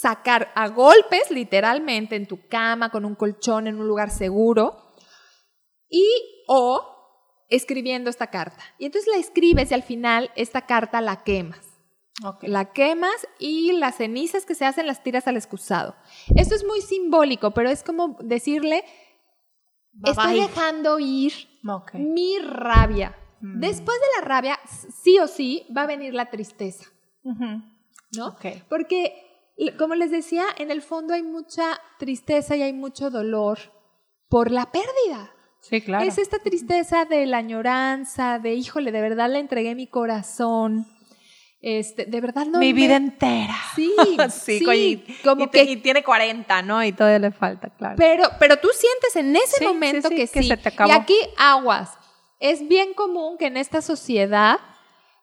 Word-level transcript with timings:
sacar 0.00 0.50
a 0.56 0.68
golpes, 0.68 1.30
literalmente, 1.30 2.16
en 2.16 2.26
tu 2.26 2.48
cama, 2.48 2.90
con 2.90 3.04
un 3.04 3.14
colchón, 3.14 3.68
en 3.68 3.78
un 3.78 3.86
lugar 3.86 4.10
seguro, 4.10 4.76
y 5.88 6.04
o 6.48 6.84
escribiendo 7.48 8.10
esta 8.10 8.26
carta. 8.26 8.62
Y 8.78 8.86
entonces 8.86 9.08
la 9.12 9.20
escribes 9.20 9.70
y 9.70 9.74
al 9.74 9.84
final 9.84 10.32
esta 10.34 10.62
carta 10.62 11.00
la 11.00 11.22
quemas. 11.22 11.60
La 12.42 12.72
quemas 12.72 13.28
y 13.38 13.72
las 13.72 13.96
cenizas 13.96 14.44
que 14.44 14.54
se 14.54 14.64
hacen 14.64 14.86
las 14.86 15.02
tiras 15.02 15.28
al 15.28 15.36
excusado. 15.36 15.94
Esto 16.34 16.54
es 16.54 16.64
muy 16.64 16.80
simbólico, 16.80 17.52
pero 17.52 17.70
es 17.70 17.84
como 17.84 18.16
decirle, 18.20 18.84
estoy 20.04 20.34
bye. 20.34 20.42
dejando 20.42 20.98
ir 20.98 21.32
mi 21.92 22.38
rabia. 22.40 23.16
Después 23.40 23.96
de 23.98 24.20
la 24.20 24.26
rabia, 24.26 24.58
sí 25.02 25.18
o 25.18 25.28
sí, 25.28 25.66
va 25.76 25.82
a 25.82 25.86
venir 25.86 26.14
la 26.14 26.30
tristeza, 26.30 26.86
¿no? 27.22 28.36
Porque 28.68 29.23
como 29.78 29.94
les 29.94 30.10
decía, 30.10 30.46
en 30.58 30.70
el 30.70 30.82
fondo 30.82 31.14
hay 31.14 31.22
mucha 31.22 31.80
tristeza 31.98 32.56
y 32.56 32.62
hay 32.62 32.72
mucho 32.72 33.10
dolor 33.10 33.58
por 34.28 34.50
la 34.50 34.70
pérdida. 34.72 35.32
Sí, 35.60 35.80
claro. 35.80 36.04
Es 36.04 36.18
esta 36.18 36.38
tristeza 36.38 37.04
de 37.04 37.24
la 37.26 37.38
añoranza, 37.38 38.38
de 38.38 38.54
híjole, 38.54 38.92
de 38.92 39.00
verdad 39.00 39.30
le 39.30 39.38
entregué 39.38 39.74
mi 39.74 39.86
corazón. 39.86 40.86
Este, 41.62 42.04
de 42.04 42.20
verdad 42.20 42.44
no. 42.44 42.58
Mi 42.58 42.74
me- 42.74 42.80
vida 42.80 42.96
entera. 42.96 43.54
Sí, 43.74 43.90
sí, 44.30 44.58
sí, 44.58 45.04
como 45.24 45.44
y, 45.44 45.46
te- 45.46 45.64
que- 45.64 45.70
y 45.72 45.76
tiene 45.76 46.02
40, 46.04 46.60
¿no? 46.62 46.84
Y 46.84 46.92
todavía 46.92 47.18
le 47.18 47.30
falta, 47.30 47.70
claro. 47.70 47.94
Pero, 47.96 48.28
pero 48.38 48.58
tú 48.58 48.68
sientes 48.74 49.16
en 49.16 49.34
ese 49.36 49.58
Sí, 49.58 49.64
momento 49.64 50.08
sí, 50.10 50.16
sí, 50.16 50.20
que 50.26 50.28
que 50.28 50.42
sí. 50.42 50.48
se 50.48 50.56
te 50.58 50.68
acabó. 50.68 50.90
Y 50.90 50.92
aquí 50.92 51.16
aguas. 51.38 51.90
Es 52.40 52.68
bien 52.68 52.92
común 52.92 53.38
que 53.38 53.46
en 53.46 53.56
esta 53.56 53.80
sociedad 53.80 54.58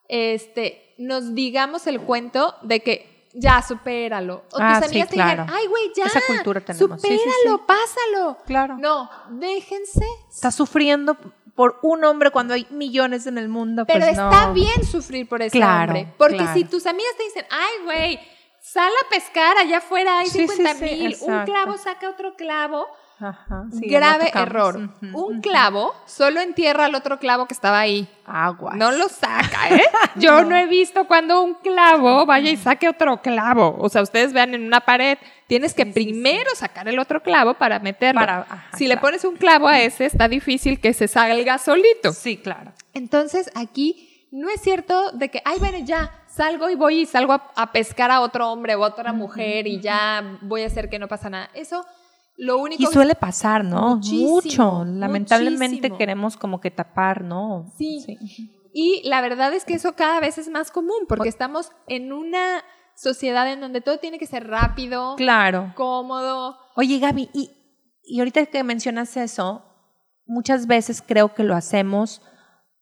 este, 0.07 0.95
nos 0.97 1.35
digamos 1.35 1.85
el 1.87 2.01
cuento 2.01 2.55
de 2.63 2.79
que 2.81 3.10
ya, 3.33 3.61
supéralo. 3.61 4.43
O 4.51 4.57
Ah, 4.59 4.79
tus 4.79 4.89
sí, 4.89 4.95
amigas 4.95 5.09
te 5.09 5.15
digan, 5.15 5.47
ay, 5.49 5.67
güey, 5.67 5.91
ya. 5.95 6.05
Esa 6.05 6.21
cultura 6.27 6.61
tenemos. 6.61 7.01
Sí, 7.01 7.07
sí, 7.07 7.17
Supéralo, 7.17 7.57
sí. 7.57 7.63
pásalo. 7.67 8.37
Claro. 8.45 8.77
No, 8.77 9.09
déjense. 9.29 10.05
Está 10.29 10.51
sufriendo 10.51 11.17
por 11.55 11.79
un 11.81 12.03
hombre 12.05 12.31
cuando 12.31 12.53
hay 12.53 12.65
millones 12.69 13.27
en 13.27 13.37
el 13.37 13.49
mundo. 13.49 13.85
Pero 13.85 13.99
pues 13.99 14.11
está 14.11 14.47
no. 14.47 14.53
bien 14.53 14.85
sufrir 14.85 15.27
por 15.27 15.41
ese 15.41 15.57
Claro, 15.57 15.93
hombre. 15.93 16.13
Porque 16.17 16.37
claro. 16.37 16.53
si 16.53 16.63
tus 16.65 16.85
amigas 16.85 17.11
te 17.17 17.23
dicen, 17.23 17.45
ay, 17.49 17.83
güey, 17.83 18.19
sal 18.61 18.91
a 19.05 19.09
pescar, 19.09 19.57
allá 19.57 19.79
afuera 19.79 20.19
hay 20.19 20.27
Sí, 20.27 20.47
sí, 20.47 20.55
50 20.55 20.73
sí, 20.75 20.83
mil, 20.95 21.17
un 21.21 21.43
clavo 21.45 21.77
saca 21.77 22.09
otro 22.09 22.35
clavo. 22.35 22.87
Ajá, 23.21 23.65
sí, 23.71 23.87
grave 23.87 24.31
error. 24.33 24.89
Un 25.13 25.41
clavo 25.41 25.93
solo 26.05 26.39
entierra 26.41 26.85
al 26.85 26.95
otro 26.95 27.19
clavo 27.19 27.45
que 27.45 27.53
estaba 27.53 27.79
ahí. 27.79 28.07
Aguas. 28.25 28.75
No 28.75 28.91
lo 28.91 29.07
saca, 29.09 29.69
¿eh? 29.69 29.83
Yo 30.15 30.43
no. 30.43 30.55
he 30.55 30.65
visto 30.65 31.05
cuando 31.05 31.41
un 31.43 31.53
clavo 31.55 32.25
vaya 32.25 32.49
y 32.49 32.57
saque 32.57 32.89
otro 32.89 33.21
clavo. 33.21 33.75
O 33.79 33.89
sea, 33.89 34.01
ustedes 34.01 34.33
vean 34.33 34.55
en 34.55 34.63
una 34.65 34.81
pared, 34.81 35.17
tienes 35.47 35.73
que 35.73 35.85
primero 35.85 36.49
sacar 36.55 36.87
el 36.87 36.97
otro 36.97 37.21
clavo 37.21 37.53
para 37.53 37.79
meterlo. 37.79 38.21
Para- 38.21 38.39
ajá, 38.49 38.77
si 38.77 38.87
le 38.87 38.97
pones 38.97 39.23
un 39.23 39.35
clavo 39.35 39.67
a 39.67 39.79
ese, 39.79 40.05
está 40.05 40.27
difícil 40.27 40.79
que 40.79 40.93
se 40.93 41.07
salga 41.07 41.57
solito. 41.57 42.13
Sí, 42.13 42.37
claro. 42.37 42.71
Entonces, 42.93 43.51
aquí 43.55 44.27
no 44.31 44.49
es 44.49 44.61
cierto 44.61 45.11
de 45.11 45.29
que, 45.29 45.41
ay, 45.45 45.59
bueno, 45.59 45.77
ya 45.83 46.09
salgo 46.27 46.69
y 46.69 46.75
voy 46.75 47.01
y 47.01 47.05
salgo 47.05 47.33
a, 47.33 47.51
a 47.55 47.71
pescar 47.71 48.09
a 48.11 48.21
otro 48.21 48.49
hombre 48.49 48.75
o 48.75 48.83
a 48.83 48.87
otra 48.87 49.11
mujer 49.13 49.67
y 49.67 49.79
ya 49.81 50.39
voy 50.41 50.63
a 50.63 50.67
hacer 50.67 50.89
que 50.89 50.97
no 50.99 51.07
pasa 51.07 51.29
nada. 51.29 51.49
Eso, 51.53 51.85
lo 52.43 52.57
único 52.57 52.81
Y 52.81 52.87
suele 52.87 53.13
pasar, 53.13 53.63
¿no? 53.63 53.97
Mucho. 53.97 54.83
Lamentablemente 54.83 55.75
muchísimo. 55.75 55.97
queremos 55.97 56.37
como 56.37 56.59
que 56.59 56.71
tapar, 56.71 57.23
¿no? 57.23 57.71
Sí. 57.77 58.03
Y 58.73 59.07
la 59.07 59.21
verdad 59.21 59.53
es 59.53 59.63
que 59.63 59.75
eso 59.75 59.93
cada 59.95 60.19
vez 60.19 60.39
es 60.39 60.49
más 60.49 60.71
común 60.71 61.05
porque 61.07 61.29
estamos 61.29 61.71
en 61.87 62.11
una 62.11 62.63
sociedad 62.95 63.51
en 63.51 63.61
donde 63.61 63.81
todo 63.81 63.99
tiene 63.99 64.17
que 64.17 64.25
ser 64.25 64.47
rápido, 64.47 65.15
Claro. 65.17 65.71
cómodo. 65.75 66.57
Oye, 66.75 66.97
Gaby, 66.97 67.29
y, 67.33 67.51
y 68.03 68.19
ahorita 68.19 68.45
que 68.47 68.63
mencionas 68.63 69.15
eso, 69.17 69.63
muchas 70.25 70.65
veces 70.65 71.03
creo 71.05 71.35
que 71.35 71.43
lo 71.43 71.55
hacemos 71.55 72.23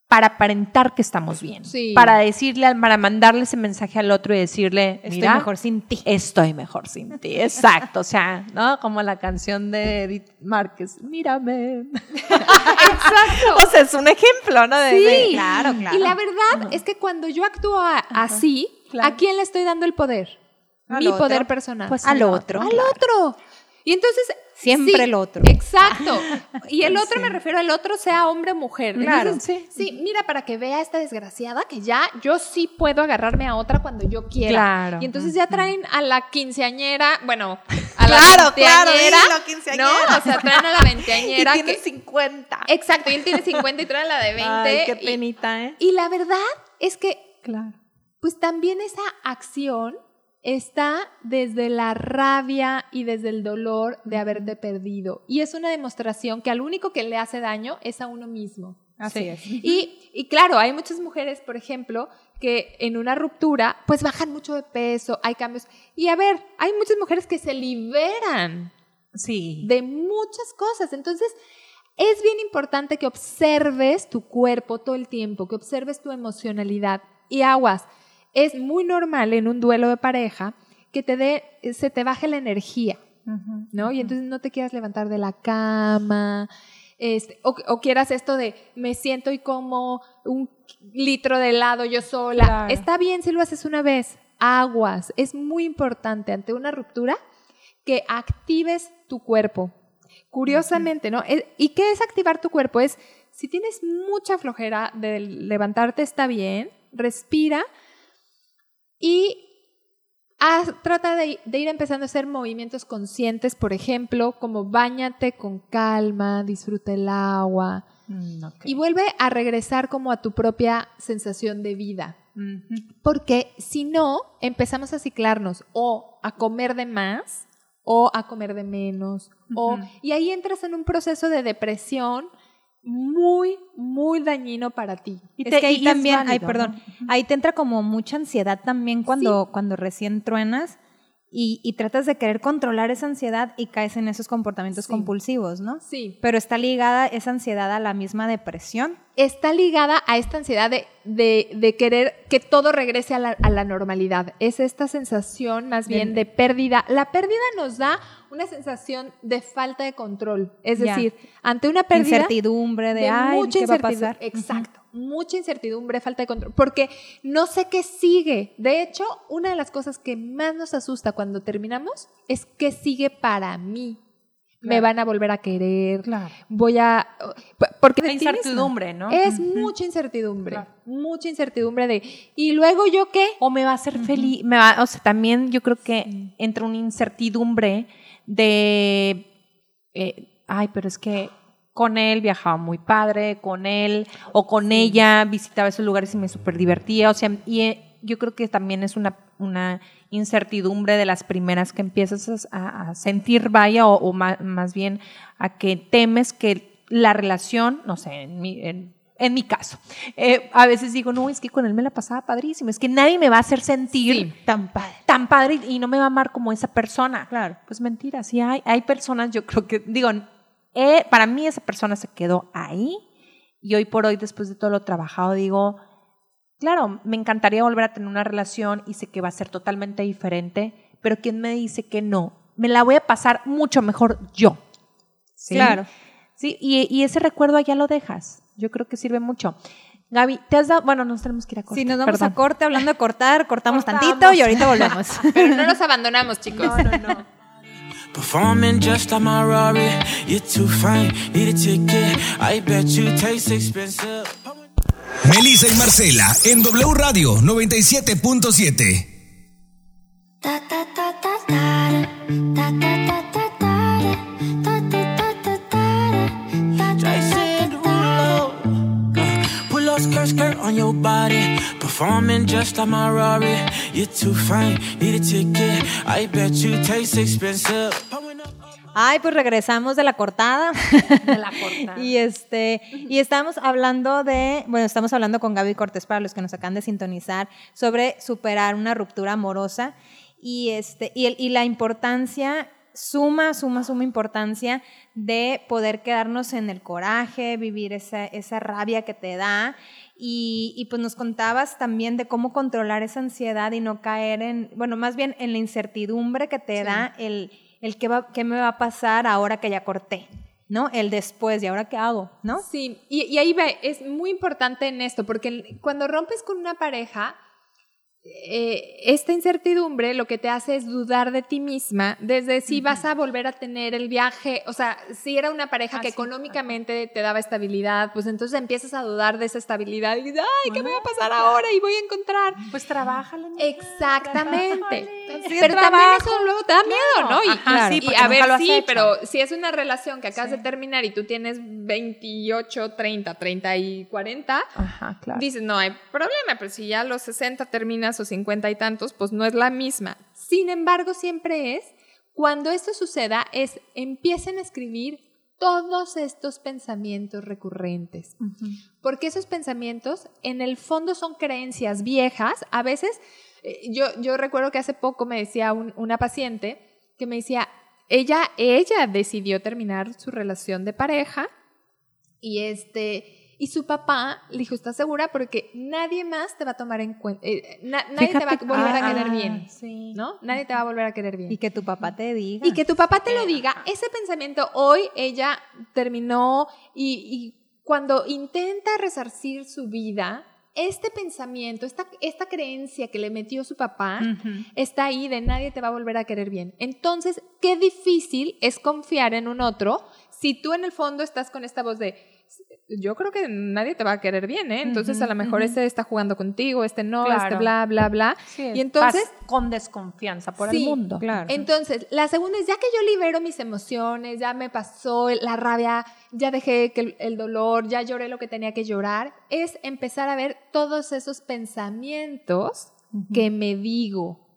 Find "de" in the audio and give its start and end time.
9.69-10.03, 14.79-14.99, 14.99-15.25, 44.23-44.33, 54.05-54.17, 64.55-64.63, 69.67-69.81, 79.89-79.97, 85.09-85.17, 88.37-88.55, 91.37-91.49, 104.95-105.19, 111.15-111.39, 111.45-111.59, 121.61-121.75, 126.73-126.85, 128.53-128.63, 131.27-131.43, 142.07-142.15, 150.71-150.87, 151.03-151.49, 151.53-151.75, 156.15-156.25, 159.21-159.41, 159.83-159.93, 162.93-163.09, 166.23-166.27, 168.57-168.81, 169.49-169.55, 181.87-182.03, 188.25-189.25, 200.97-201.05, 224.49-224.55, 242.91-242.97, 279.97-280.03, 281.25-281.37, 284.23-284.63, 286.73-286.81, 295.15-295.61, 302.17-302.27, 321.31-321.41, 329.37-329.45, 340.51-340.57, 370.85-370.93, 395.27-395.41, 401.99-402.15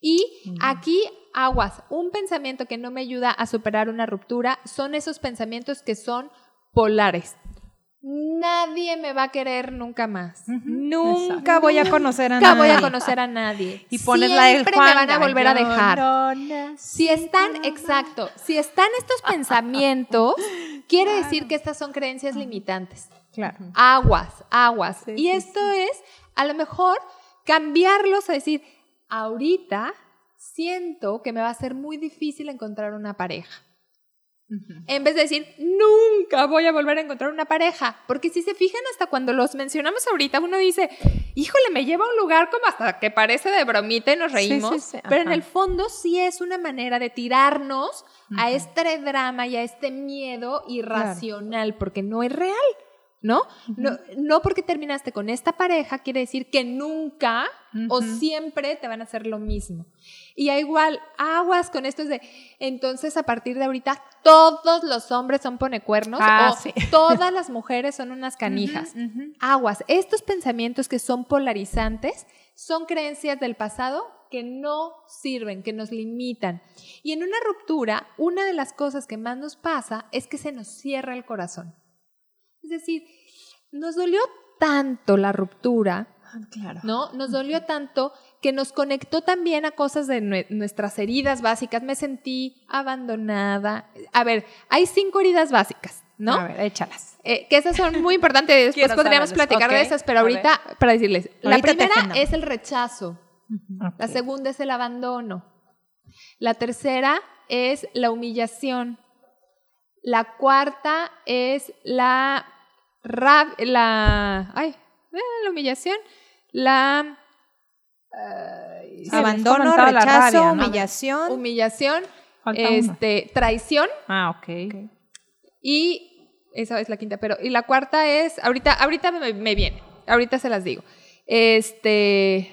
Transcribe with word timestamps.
Y 0.00 0.24
aquí 0.60 1.00
aguas, 1.34 1.82
un 1.90 2.10
pensamiento 2.10 2.66
que 2.66 2.78
no 2.78 2.90
me 2.90 3.00
ayuda 3.00 3.30
a 3.30 3.46
superar 3.46 3.88
una 3.88 4.06
ruptura 4.06 4.58
son 4.64 4.94
esos 4.94 5.18
pensamientos 5.18 5.82
que 5.82 5.96
son 5.96 6.30
polares. 6.72 7.36
Nadie 8.02 8.96
me 8.96 9.12
va 9.12 9.24
a 9.24 9.28
querer 9.30 9.72
nunca 9.72 10.06
más. 10.06 10.44
Nunca 10.46 11.58
voy 11.58 11.78
a 11.78 11.90
conocer 11.90 12.32
a 12.32 12.36
Nunca 12.36 12.54
nadie. 12.54 12.68
voy 12.72 12.78
a 12.78 12.80
conocer 12.80 13.18
a 13.18 13.26
nadie. 13.26 13.86
Y 13.90 13.98
pones 13.98 14.30
la 14.30 14.44
del 14.44 14.56
Siempre 14.56 14.76
me 14.78 14.94
van 14.94 15.10
a 15.10 15.18
volver 15.18 15.46
a 15.46 15.54
dejar. 15.54 15.98
no 15.98 16.76
Si 16.76 17.08
están, 17.08 17.64
exacto, 17.64 18.30
si 18.36 18.58
están 18.58 18.88
estos 18.98 19.22
pensamientos, 19.22 20.34
quiere 20.88 21.14
decir 21.14 21.48
que 21.48 21.54
estas 21.54 21.78
son 21.78 21.92
creencias 21.92 22.36
limitantes. 22.36 23.08
Claro. 23.32 23.58
Aguas, 23.74 24.44
aguas. 24.50 25.02
y 25.08 25.28
esto 25.30 25.60
es, 25.72 25.90
a 26.36 26.44
lo 26.44 26.54
mejor, 26.54 26.98
cambiarlos 27.44 28.30
a 28.30 28.34
decir, 28.34 28.62
ahorita 29.08 29.92
siento 30.36 31.22
que 31.22 31.32
me 31.32 31.40
va 31.40 31.50
a 31.50 31.54
ser 31.54 31.74
muy 31.74 31.96
difícil 31.96 32.48
encontrar 32.48 32.94
una 32.94 33.14
pareja. 33.16 33.62
En 34.86 35.02
vez 35.02 35.16
de 35.16 35.22
decir, 35.22 35.54
nunca 35.58 36.46
voy 36.46 36.66
a 36.66 36.72
volver 36.72 36.98
a 36.98 37.00
encontrar 37.00 37.30
una 37.30 37.46
pareja. 37.46 38.00
Porque 38.06 38.30
si 38.30 38.42
se 38.42 38.54
fijan, 38.54 38.80
hasta 38.92 39.06
cuando 39.06 39.32
los 39.32 39.54
mencionamos 39.54 40.06
ahorita, 40.06 40.38
uno 40.40 40.56
dice, 40.56 40.88
híjole, 41.34 41.70
me 41.72 41.84
lleva 41.84 42.04
a 42.04 42.08
un 42.08 42.16
lugar 42.16 42.48
como 42.50 42.66
hasta 42.66 43.00
que 43.00 43.10
parece 43.10 43.50
de 43.50 43.64
bromita 43.64 44.12
y 44.12 44.16
nos 44.16 44.32
reímos. 44.32 44.74
sí, 44.74 44.80
sí, 44.80 44.98
Pero 45.08 45.22
en 45.22 45.32
el 45.32 45.42
fondo 45.42 45.88
sí 45.88 46.18
es 46.20 46.40
una 46.40 46.58
manera 46.58 46.98
de 46.98 47.10
tirarnos 47.10 48.04
a 48.36 48.50
este 48.50 48.98
drama 48.98 49.46
y 49.46 49.56
a 49.56 49.62
este 49.62 49.90
miedo 49.90 50.62
irracional, 50.68 51.74
porque 51.74 52.02
no 52.02 52.22
es 52.22 52.32
real. 52.32 52.54
¿No? 53.26 53.42
¿no? 53.76 53.98
No 54.16 54.40
porque 54.40 54.62
terminaste 54.62 55.10
con 55.10 55.28
esta 55.28 55.56
pareja 55.56 55.98
quiere 55.98 56.20
decir 56.20 56.48
que 56.48 56.62
nunca 56.62 57.46
o 57.88 58.00
siempre 58.00 58.76
te 58.76 58.86
van 58.88 59.00
a 59.00 59.04
hacer 59.04 59.26
lo 59.26 59.38
mismo. 59.38 59.84
Y 60.34 60.48
a 60.50 60.58
igual, 60.60 61.00
aguas 61.18 61.68
con 61.68 61.84
esto 61.86 62.02
es 62.02 62.08
de, 62.08 62.20
entonces 62.60 63.16
a 63.16 63.24
partir 63.24 63.58
de 63.58 63.64
ahorita 63.64 64.00
todos 64.22 64.84
los 64.84 65.10
hombres 65.10 65.42
son 65.42 65.58
ponecuernos 65.58 66.20
Ah, 66.22 66.54
o 66.54 66.62
sí. 66.62 66.72
todas 66.90 67.32
las 67.32 67.50
mujeres 67.50 67.96
son 67.96 68.12
unas 68.12 68.36
canijas. 68.36 68.94
Aguas, 69.40 69.84
estos 69.88 70.22
pensamientos 70.22 70.88
que 70.88 70.98
son 70.98 71.24
polarizantes 71.24 72.26
son 72.54 72.86
creencias 72.86 73.40
del 73.40 73.56
pasado 73.56 74.06
que 74.30 74.42
no 74.42 74.92
sirven, 75.08 75.62
que 75.62 75.72
nos 75.72 75.90
limitan. 75.90 76.62
Y 77.02 77.12
en 77.12 77.22
una 77.22 77.36
ruptura, 77.44 78.06
una 78.18 78.44
de 78.44 78.52
las 78.52 78.72
cosas 78.72 79.06
que 79.06 79.16
más 79.16 79.36
nos 79.36 79.56
pasa 79.56 80.06
es 80.12 80.26
que 80.26 80.38
se 80.38 80.52
nos 80.52 80.68
cierra 80.68 81.14
el 81.14 81.24
corazón. 81.24 81.74
Es 82.66 82.70
decir, 82.70 83.04
nos 83.70 83.94
dolió 83.94 84.18
tanto 84.58 85.16
la 85.16 85.30
ruptura, 85.30 86.08
Claro. 86.50 86.80
¿no? 86.82 87.12
Nos 87.12 87.30
dolió 87.30 87.62
tanto 87.64 88.12
que 88.42 88.52
nos 88.52 88.72
conectó 88.72 89.22
también 89.22 89.64
a 89.64 89.70
cosas 89.70 90.08
de 90.08 90.20
nue- 90.20 90.46
nuestras 90.50 90.98
heridas 90.98 91.40
básicas. 91.42 91.84
Me 91.84 91.94
sentí 91.94 92.64
abandonada. 92.68 93.88
A 94.12 94.24
ver, 94.24 94.44
hay 94.68 94.86
cinco 94.86 95.20
heridas 95.20 95.52
básicas, 95.52 96.02
¿no? 96.18 96.34
A 96.34 96.48
ver, 96.48 96.60
échalas. 96.62 97.18
Eh, 97.22 97.46
que 97.48 97.56
esas 97.56 97.76
son 97.76 98.02
muy 98.02 98.16
importantes. 98.16 98.74
Después 98.74 98.94
podríamos 98.96 99.32
platicar 99.32 99.70
de 99.70 99.80
esas, 99.82 100.02
pero 100.02 100.20
ahorita, 100.20 100.60
para 100.80 100.92
decirles, 100.92 101.30
la 101.42 101.54
Ahorita 101.56 101.68
primera 101.68 102.14
es 102.16 102.32
el 102.32 102.42
rechazo. 102.42 103.16
La 103.96 104.08
segunda 104.08 104.50
es 104.50 104.58
el 104.58 104.70
abandono. 104.70 105.44
La 106.40 106.54
tercera 106.54 107.20
es 107.48 107.86
la 107.94 108.10
humillación. 108.10 108.98
La 110.02 110.36
cuarta 110.36 111.10
es 111.26 111.72
la 111.84 112.46
la 113.58 114.50
ay, 114.54 114.70
eh, 115.12 115.18
la 115.44 115.50
humillación, 115.50 115.96
la 116.52 117.18
Sí, 119.04 119.10
Abandono, 119.12 119.76
la 119.76 119.86
rechazo, 119.86 120.08
rabia, 120.38 120.40
¿no? 120.40 120.52
humillación. 120.52 121.32
humillación, 121.32 122.02
este, 122.54 123.30
traición 123.34 123.88
Ah, 124.08 124.30
ok. 124.38 124.48
y 125.62 126.12
esa 126.54 126.80
es 126.80 126.88
la 126.88 126.96
quinta, 126.96 127.18
pero 127.18 127.36
y 127.42 127.50
la 127.50 127.62
cuarta 127.64 128.06
es 128.08 128.38
ahorita 128.42 128.72
ahorita 128.72 129.12
me, 129.12 129.34
me 129.34 129.54
viene, 129.54 129.82
ahorita 130.06 130.38
se 130.38 130.48
las 130.48 130.64
digo. 130.64 130.82
Este 131.26 132.52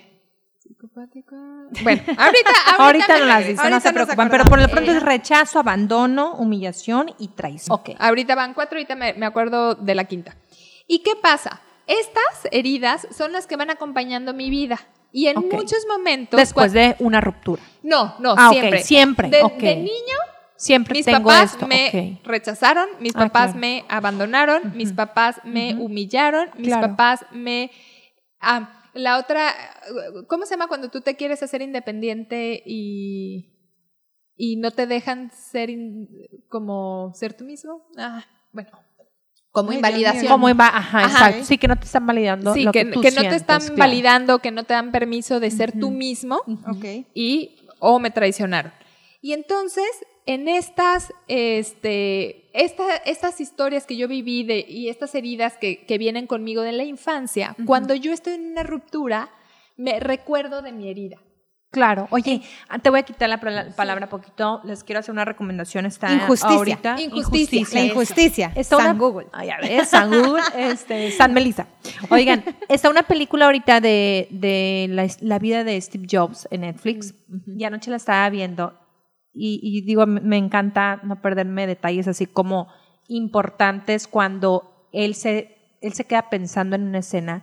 psicopática. 0.60 1.36
Bueno, 1.84 2.02
ahorita 2.18 2.52
ahorita, 2.80 3.08
no 3.20 3.26
la- 3.26 3.40
las 3.40 3.48
dice, 3.48 3.70
no 3.70 3.80
se 3.80 3.94
preocupan, 3.94 4.30
pero 4.30 4.44
por 4.46 4.62
lo 4.62 4.68
pronto 4.68 4.92
Eh, 4.92 4.98
es 4.98 5.04
rechazo, 5.04 5.60
abandono, 5.60 6.34
humillación 6.36 7.12
y 7.20 7.30
traición. 7.30 7.80
Ok. 7.80 7.92
Ahorita 8.00 8.36
van 8.36 8.54
cuatro, 8.54 8.78
ahorita 8.78 8.96
me, 8.96 9.14
me 9.14 9.26
acuerdo 9.26 9.76
de 9.76 9.96
la 9.96 10.04
quinta. 10.06 10.36
¿Y 10.88 11.00
qué 11.04 11.16
pasa? 11.22 11.62
Estas 11.88 12.48
heridas 12.52 13.08
son 13.16 13.32
las 13.32 13.48
que 13.48 13.56
van 13.58 13.70
acompañando 13.70 14.34
mi 14.34 14.50
vida. 14.50 14.80
Y 15.12 15.28
en 15.28 15.38
muchos 15.38 15.86
momentos. 15.88 16.40
Después 16.40 16.74
de 16.74 16.96
una 17.00 17.22
ruptura. 17.22 17.62
No, 17.84 18.16
no, 18.20 18.34
Ah, 18.38 18.50
siempre. 18.52 18.82
siempre, 18.82 19.30
De, 19.30 19.76
niño, 19.76 20.18
Siempre 20.56 20.94
mis 20.96 21.06
tengo 21.06 21.20
papás 21.28 21.54
esto. 21.54 21.68
me 21.68 22.20
rechazaron, 22.24 22.88
mis 23.00 23.14
Ah, 23.16 23.20
papás 23.20 23.48
claro. 23.52 23.60
me 23.60 23.86
abandonaron, 23.90 24.76
mis 24.78 24.94
papás 24.94 25.42
me 25.44 25.76
humillaron, 25.76 26.50
mis 26.58 26.68
Claro. 26.70 26.88
papás 26.90 27.26
me. 27.32 27.70
Ah, 28.40 28.82
la 28.94 29.18
otra. 29.20 29.54
¿Cómo 30.28 30.46
se 30.46 30.52
llama 30.52 30.68
cuando 30.68 30.90
tú 30.90 31.02
te 31.02 31.16
quieres 31.16 31.44
hacer 31.44 31.62
independiente 31.62 32.64
y. 32.66 33.50
y 34.36 34.56
no 34.58 34.72
te 34.72 34.88
dejan 34.88 35.32
ser 35.32 35.70
in- 35.70 36.08
como 36.50 37.12
ser 37.14 37.34
tú 37.36 37.44
mismo? 37.44 37.86
Ah, 37.98 38.24
bueno. 38.52 38.72
Como 39.54 39.70
Ay, 39.70 39.78
invalidación. 39.78 40.28
¿Cómo 40.28 40.50
iba? 40.50 40.68
Ajá, 40.68 41.06
Ajá. 41.06 41.08
exacto. 41.30 41.46
Sí, 41.46 41.58
que 41.58 41.68
no 41.70 41.78
te 41.78 41.86
están 41.86 42.06
validando 42.06 42.54
Sí, 42.54 42.64
lo 42.64 42.72
que, 42.74 42.84
que, 42.86 42.92
tú 42.92 43.00
que 43.02 43.12
no 43.12 43.16
te 43.16 43.22
sientes, 43.22 43.42
están 43.42 43.60
claro. 43.62 43.76
validando, 43.78 44.40
que 44.40 44.52
no 44.52 44.64
te 44.66 44.74
dan 44.74 44.92
permiso 44.92 45.40
de 45.40 45.50
ser 45.52 45.72
tú 45.80 45.92
mismo 45.92 46.42
Ok. 46.68 47.06
y 47.14 47.56
o 47.80 48.00
me 48.00 48.12
traicionaron. 48.12 48.74
Y 49.22 49.32
entonces, 49.34 49.86
en 50.26 50.48
estas, 50.50 51.14
este, 51.28 52.50
esta- 52.54 52.96
estas 52.98 53.40
historias 53.42 53.86
que 53.86 53.96
yo 53.96 54.08
viví 54.08 54.44
de, 54.44 54.66
y 54.68 54.90
estas 54.90 55.16
heridas 55.16 55.58
que, 55.58 55.86
que 55.86 55.98
vienen 55.98 56.28
conmigo 56.28 56.62
de 56.62 56.72
la 56.72 56.84
infancia, 56.84 57.56
cuando 57.66 57.94
yo 57.94 58.12
estoy 58.12 58.34
en 58.34 58.52
una 58.52 58.64
ruptura, 58.64 59.30
me 59.78 60.00
recuerdo 60.00 60.62
de 60.62 60.72
mi 60.72 60.90
herida. 60.90 61.18
Claro. 61.74 62.08
Oye, 62.12 62.42
ah, 62.70 62.78
te 62.80 62.90
voy 62.90 63.00
a 63.00 63.04
quitar 63.04 63.28
la 63.28 63.40
pala- 63.40 63.68
palabra 63.76 64.08
poquito. 64.08 64.62
Les 64.64 64.84
quiero 64.84 65.00
hacer 65.00 65.12
una 65.12 65.26
recomendación. 65.26 65.86
Está 65.88 66.14
Injusticia. 66.14 66.56
ahorita. 66.56 67.02
Injusticia. 67.02 67.68
La 67.74 67.86
injusticia. 67.86 68.52
Está 68.56 68.78
San 68.78 68.92
una, 68.92 69.00
Google. 69.00 69.28
Ah, 69.34 69.44
ya 69.44 69.58
ves, 69.60 69.90
San 69.90 70.10
Google, 70.12 70.42
este, 70.56 71.12
San 71.12 71.34
Melissa. 71.34 71.68
Oigan, 72.12 72.44
está 72.70 72.90
una 72.92 73.04
película 73.04 73.46
ahorita 73.46 73.82
de, 73.82 74.28
de 74.30 74.86
la, 74.90 75.08
la 75.22 75.40
vida 75.40 75.64
de 75.64 75.82
Steve 75.82 76.06
Jobs 76.10 76.48
en 76.52 76.62
Netflix. 76.62 77.16
Y 77.48 77.64
anoche 77.64 77.90
la 77.90 77.98
estaba 77.98 78.30
viendo. 78.30 78.80
Y, 79.34 79.60
y 79.64 79.82
digo, 79.82 80.06
me 80.06 80.38
encanta 80.38 81.00
no 81.04 81.20
perderme 81.22 81.66
detalles 81.66 82.08
así 82.08 82.28
como 82.28 82.68
importantes 83.08 84.08
cuando 84.08 84.88
él 84.94 85.16
se, 85.16 85.78
él 85.82 85.94
se 85.94 86.06
queda 86.06 86.30
pensando 86.30 86.76
en 86.76 86.84
una 86.84 87.00
escena 87.00 87.42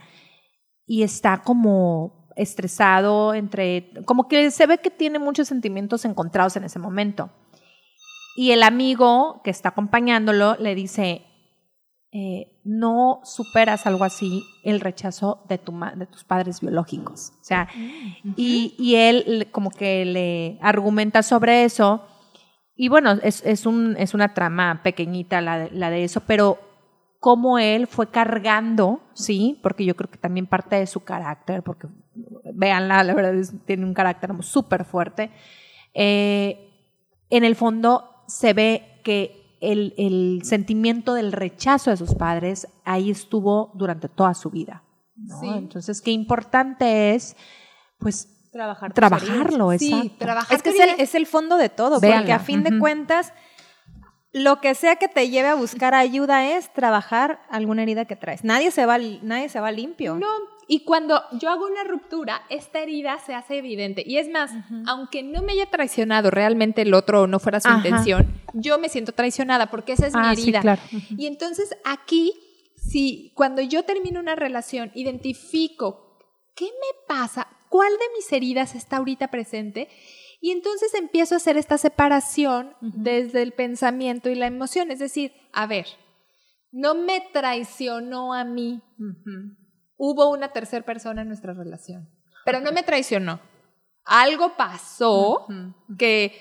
y 0.87 1.03
está 1.03 1.39
como 1.39 2.20
estresado 2.43 3.35
entre, 3.35 3.91
como 4.05 4.29
que 4.29 4.51
se 4.51 4.67
ve 4.67 4.79
que 4.79 4.91
tiene 4.91 5.19
muchos 5.19 5.49
sentimientos 5.49 6.05
encontrados 6.05 6.57
en 6.57 6.65
ese 6.65 6.79
momento. 6.79 7.31
Y 8.37 8.53
el 8.53 8.63
amigo 8.63 9.41
que 9.45 9.51
está 9.51 9.71
acompañándolo 9.71 10.57
le 10.59 10.75
dice, 10.75 11.23
eh, 12.13 12.61
no 12.65 13.21
superas 13.25 13.87
algo 13.87 14.05
así 14.05 14.43
el 14.65 14.81
rechazo 14.81 15.45
de, 15.49 15.59
tu 15.59 15.79
de 15.97 16.07
tus 16.07 16.25
padres 16.25 16.61
biológicos. 16.61 17.33
O 17.41 17.45
sea, 17.45 17.69
y, 18.37 18.75
y 18.79 18.95
él 18.97 19.49
como 19.53 19.71
que 19.71 20.05
le 20.05 20.59
argumenta 20.63 21.23
sobre 21.23 21.65
eso. 21.65 22.05
Y 22.75 22.89
bueno, 22.89 23.13
es, 23.23 23.45
es, 23.45 23.67
un, 23.67 23.97
es 23.99 24.15
una 24.15 24.33
trama 24.33 24.81
pequeñita 24.83 25.41
la, 25.41 25.59
de- 25.59 25.71
la 25.73 25.91
de 25.91 26.05
eso, 26.05 26.23
pero 26.27 26.59
cómo 27.21 27.59
él 27.59 27.87
fue 27.87 28.11
cargando, 28.11 29.01
sí, 29.13 29.61
porque 29.63 29.85
yo 29.85 29.95
creo 29.95 30.11
que 30.11 30.19
también 30.19 30.47
parte 30.47 30.77
de 30.77 30.87
su 30.87 31.01
carácter, 31.05 31.63
porque 31.63 31.87
véanla, 32.55 33.05
la 33.05 33.15
verdad 33.15 33.35
es, 33.35 33.53
tiene 33.67 33.85
un 33.85 33.95
carácter 33.95 34.31
súper 34.43 34.85
fuerte. 34.87 35.31
Eh, 35.93 36.67
en 37.29 37.45
el 37.45 37.55
fondo 37.55 38.25
se 38.27 38.55
ve 38.55 39.01
que 39.05 39.59
el, 39.61 39.95
el 39.99 40.41
sentimiento 40.45 41.13
del 41.13 41.33
rechazo 41.33 41.91
de 41.91 41.99
sus 41.99 42.15
padres 42.15 42.67
ahí 42.85 43.11
estuvo 43.11 43.71
durante 43.75 44.09
toda 44.09 44.33
su 44.33 44.51
vida. 44.51 44.83
¿no? 45.15 45.41
Sí. 45.41 45.49
Entonces, 45.49 46.01
qué 46.01 46.13
importante 46.13 47.15
es, 47.15 47.37
pues, 47.99 48.37
Trabajar. 48.51 48.93
trabajarlo, 48.93 49.71
Sí, 49.79 50.13
trabajar 50.19 50.57
Es 50.57 50.63
que 50.63 50.71
es 50.71 50.81
el, 50.81 51.01
es 51.01 51.15
el 51.15 51.27
fondo 51.27 51.57
de 51.57 51.69
todo, 51.69 51.97
porque 51.97 52.09
Véanla, 52.09 52.35
a 52.35 52.39
fin 52.41 52.65
de 52.65 52.71
ujú. 52.71 52.81
cuentas, 52.81 53.33
lo 54.33 54.61
que 54.61 54.75
sea 54.75 54.97
que 54.97 55.09
te 55.09 55.29
lleve 55.29 55.49
a 55.49 55.55
buscar 55.57 55.95
ayuda 55.95 56.57
es 56.57 56.73
trabajar 56.73 57.41
alguna 57.51 57.83
herida 57.83 58.05
que 58.05 58.15
traes. 58.17 58.45
Nadie 58.45 58.71
se 58.71 58.87
va, 58.87 58.97
nadie 59.23 59.49
se 59.49 59.59
va 59.59 59.73
limpio. 59.73 60.15
No, 60.15 60.29
y 60.69 60.85
cuando 60.85 61.21
yo 61.33 61.51
hago 61.51 61.67
una 61.67 61.83
ruptura, 61.83 62.43
esta 62.49 62.79
herida 62.79 63.19
se 63.19 63.35
hace 63.35 63.59
evidente. 63.59 64.05
Y 64.07 64.19
es 64.19 64.29
más, 64.29 64.53
aunque 64.87 65.25
no 65.25 65.43
me 65.43 65.53
haya 65.53 65.67
traicionado 65.67 66.31
realmente 66.31 66.83
el 66.83 66.95
otro 66.95 67.23
o 67.23 67.27
no 67.27 67.41
fuera 67.41 67.59
su 67.61 67.69
Ajá. 67.69 67.79
intención, 67.79 68.41
yo 68.55 68.79
me 68.79 68.89
siento 68.89 69.11
traicionada 69.11 69.67
porque 69.67 69.95
esa 69.95 70.07
es 70.07 70.15
mi 70.15 70.21
Ah, 70.23 70.35
sí, 70.37 70.43
herida. 70.43 70.61
claro. 70.61 70.83
Y 71.17 71.27
entonces 71.27 71.75
aquí, 71.85 72.33
si 72.77 73.33
cuando 73.35 73.63
yo 73.63 73.83
termino 73.83 74.21
una 74.21 74.37
relación, 74.37 74.93
identifico 74.95 76.19
qué 76.55 76.67
me 76.67 77.07
pasa, 77.09 77.49
cuál 77.69 77.91
de 77.93 78.05
mis 78.17 78.31
heridas 78.33 78.75
está 78.77 78.99
ahorita 78.99 79.29
presente, 79.29 79.89
y 80.41 80.51
entonces 80.53 80.95
empiezo 80.95 81.35
a 81.35 81.39
hacer 81.39 81.57
esta 81.57 81.77
separación 81.79 82.75
desde 82.81 83.43
el 83.43 83.53
pensamiento 83.53 84.31
y 84.31 84.35
la 84.35 84.47
emoción. 84.47 84.91
Es 84.91 84.99
decir, 84.99 85.33
a 85.53 85.67
ver, 85.67 85.87
no 86.73 86.95
me 86.95 87.21
traicionó 87.33 88.33
a 88.35 88.45
mí, 88.45 88.81
hubo 89.97 90.31
una 90.31 90.53
tercera 90.53 90.85
persona 90.85 91.23
en 91.23 91.29
nuestra 91.29 91.53
relación, 91.53 92.09
pero 92.45 92.61
no 92.61 92.73
me 92.73 92.83
traicionó. 92.83 93.41
Algo 94.05 94.57
pasó 94.57 95.47
que 95.99 96.33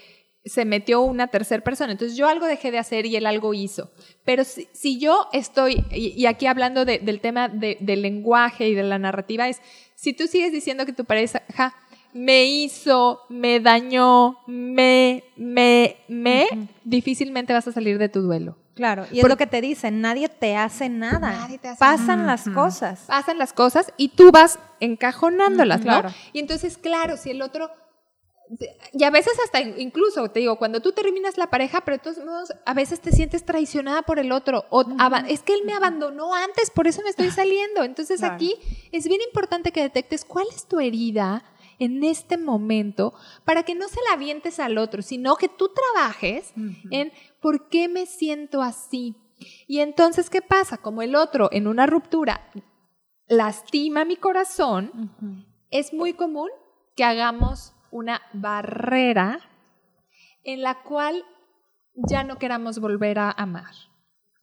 se 0.46 0.64
metió 0.64 1.02
una 1.02 1.28
tercera 1.28 1.62
persona. 1.64 1.92
Entonces 1.92 2.18
yo 2.18 2.28
algo 2.28 2.46
dejé 2.46 2.72
de 2.72 2.78
hacer 2.80 3.06
y 3.06 3.18
él 3.18 3.26
algo 3.26 3.54
hizo. 3.54 3.92
Pero 4.24 4.46
si, 4.46 4.68
si 4.74 4.98
yo 4.98 5.28
estoy, 5.34 5.84
y, 5.92 6.08
y 6.20 6.26
aquí 6.26 6.46
hablando 6.48 6.86
de- 6.86 7.00
del 7.00 7.20
tema 7.20 7.50
de- 7.50 7.78
del 7.82 8.02
lenguaje 8.02 8.70
y 8.70 8.74
de 8.74 8.84
la 8.84 8.98
narrativa, 8.98 9.50
es 9.50 9.62
si 9.96 10.14
tú 10.14 10.26
sigues 10.28 10.54
diciendo 10.54 10.86
que 10.86 10.94
tu 10.94 11.04
pareja 11.04 11.44
me 12.14 12.46
hizo, 12.46 13.22
me 13.30 13.60
dañó, 13.60 14.38
me, 14.48 15.24
me, 15.38 15.98
me, 16.08 16.48
difícilmente 16.84 17.54
vas 17.54 17.68
a 17.68 17.72
salir 17.72 17.98
de 17.98 18.10
tu 18.10 18.22
duelo. 18.22 18.58
Claro, 18.76 19.06
y 19.12 19.18
es 19.18 19.22
Por- 19.22 19.30
lo 19.32 19.38
que 19.38 19.46
te 19.48 19.60
dicen, 19.62 20.00
nadie 20.02 20.30
te 20.30 20.56
hace 20.56 20.88
nada. 20.90 21.32
Nadie 21.34 21.58
te 21.58 21.68
hace 21.68 21.80
Pasan 21.80 22.26
las 22.26 22.48
cosas. 22.50 23.02
pasan 23.08 23.38
las 23.38 23.52
cosas 23.54 23.92
y 23.98 24.10
tú 24.10 24.32
vas 24.32 24.58
encajonándolas, 24.80 25.80
¿no? 25.80 25.86
claro. 25.86 26.10
Y 26.34 26.40
entonces, 26.40 26.78
claro, 26.78 27.18
si 27.18 27.32
el 27.32 27.42
otro... 27.42 27.70
Y 28.94 29.04
a 29.04 29.12
veces 29.12 29.34
hasta 29.46 29.62
in- 29.62 29.76
incluso, 29.78 30.28
te 30.32 30.40
digo, 30.40 30.58
cuando 30.58 30.80
tú 30.82 30.92
terminas 30.92 31.38
la 31.38 31.52
pareja, 31.52 31.82
pero 31.82 31.98
de 31.98 32.04
todos 32.04 32.18
modos, 32.26 32.52
a 32.66 32.74
veces 32.74 33.00
te 33.00 33.12
sientes 33.12 33.46
traicionada 33.46 34.02
por 34.02 34.18
el 34.18 34.32
otro. 34.32 34.66
O 34.72 34.84
es 35.28 35.42
que 35.44 35.54
él 35.54 35.62
me 35.66 35.74
abandonó 35.74 36.34
antes, 36.34 36.72
por 36.72 36.88
eso 36.88 37.02
me 37.04 37.10
estoy 37.12 37.30
saliendo. 37.30 37.84
Entonces 37.84 38.20
Claro. 38.22 38.34
aquí 38.36 38.56
es 38.92 39.08
bien 39.08 39.22
importante 39.22 39.72
que 39.72 39.82
detectes 39.82 40.26
cuál 40.26 40.48
es 40.56 40.66
tu 40.66 40.80
herida 40.80 41.44
en 41.80 42.04
este 42.04 42.38
momento 42.38 43.14
para 43.46 43.64
que 43.64 43.76
no 43.76 43.88
se 43.88 44.00
la 44.08 44.14
avientes 44.14 44.60
al 44.60 44.78
otro, 44.78 45.02
sino 45.02 45.36
que 45.36 45.48
tú 45.48 45.70
trabajes 45.70 46.54
en 46.92 47.12
por 47.42 47.70
qué 47.70 47.88
me 47.88 48.06
siento 48.06 48.62
así. 48.62 49.16
Y 49.68 49.80
entonces, 49.80 50.30
¿qué 50.30 50.42
pasa? 50.42 50.78
Como 50.78 51.02
el 51.02 51.16
otro 51.16 51.50
en 51.52 51.68
una 51.68 51.86
ruptura 51.86 52.50
lastima 53.28 54.06
mi 54.06 54.18
corazón, 54.18 55.12
es 55.70 55.94
muy 55.94 56.14
común 56.14 56.50
que 56.96 57.04
hagamos 57.04 57.74
una 57.92 58.22
barrera 58.34 59.40
en 60.44 60.62
la 60.62 60.82
cual 60.84 61.24
ya 61.94 62.24
no 62.24 62.38
queramos 62.38 62.80
volver 62.80 63.20
a 63.20 63.32
amar. 63.32 63.74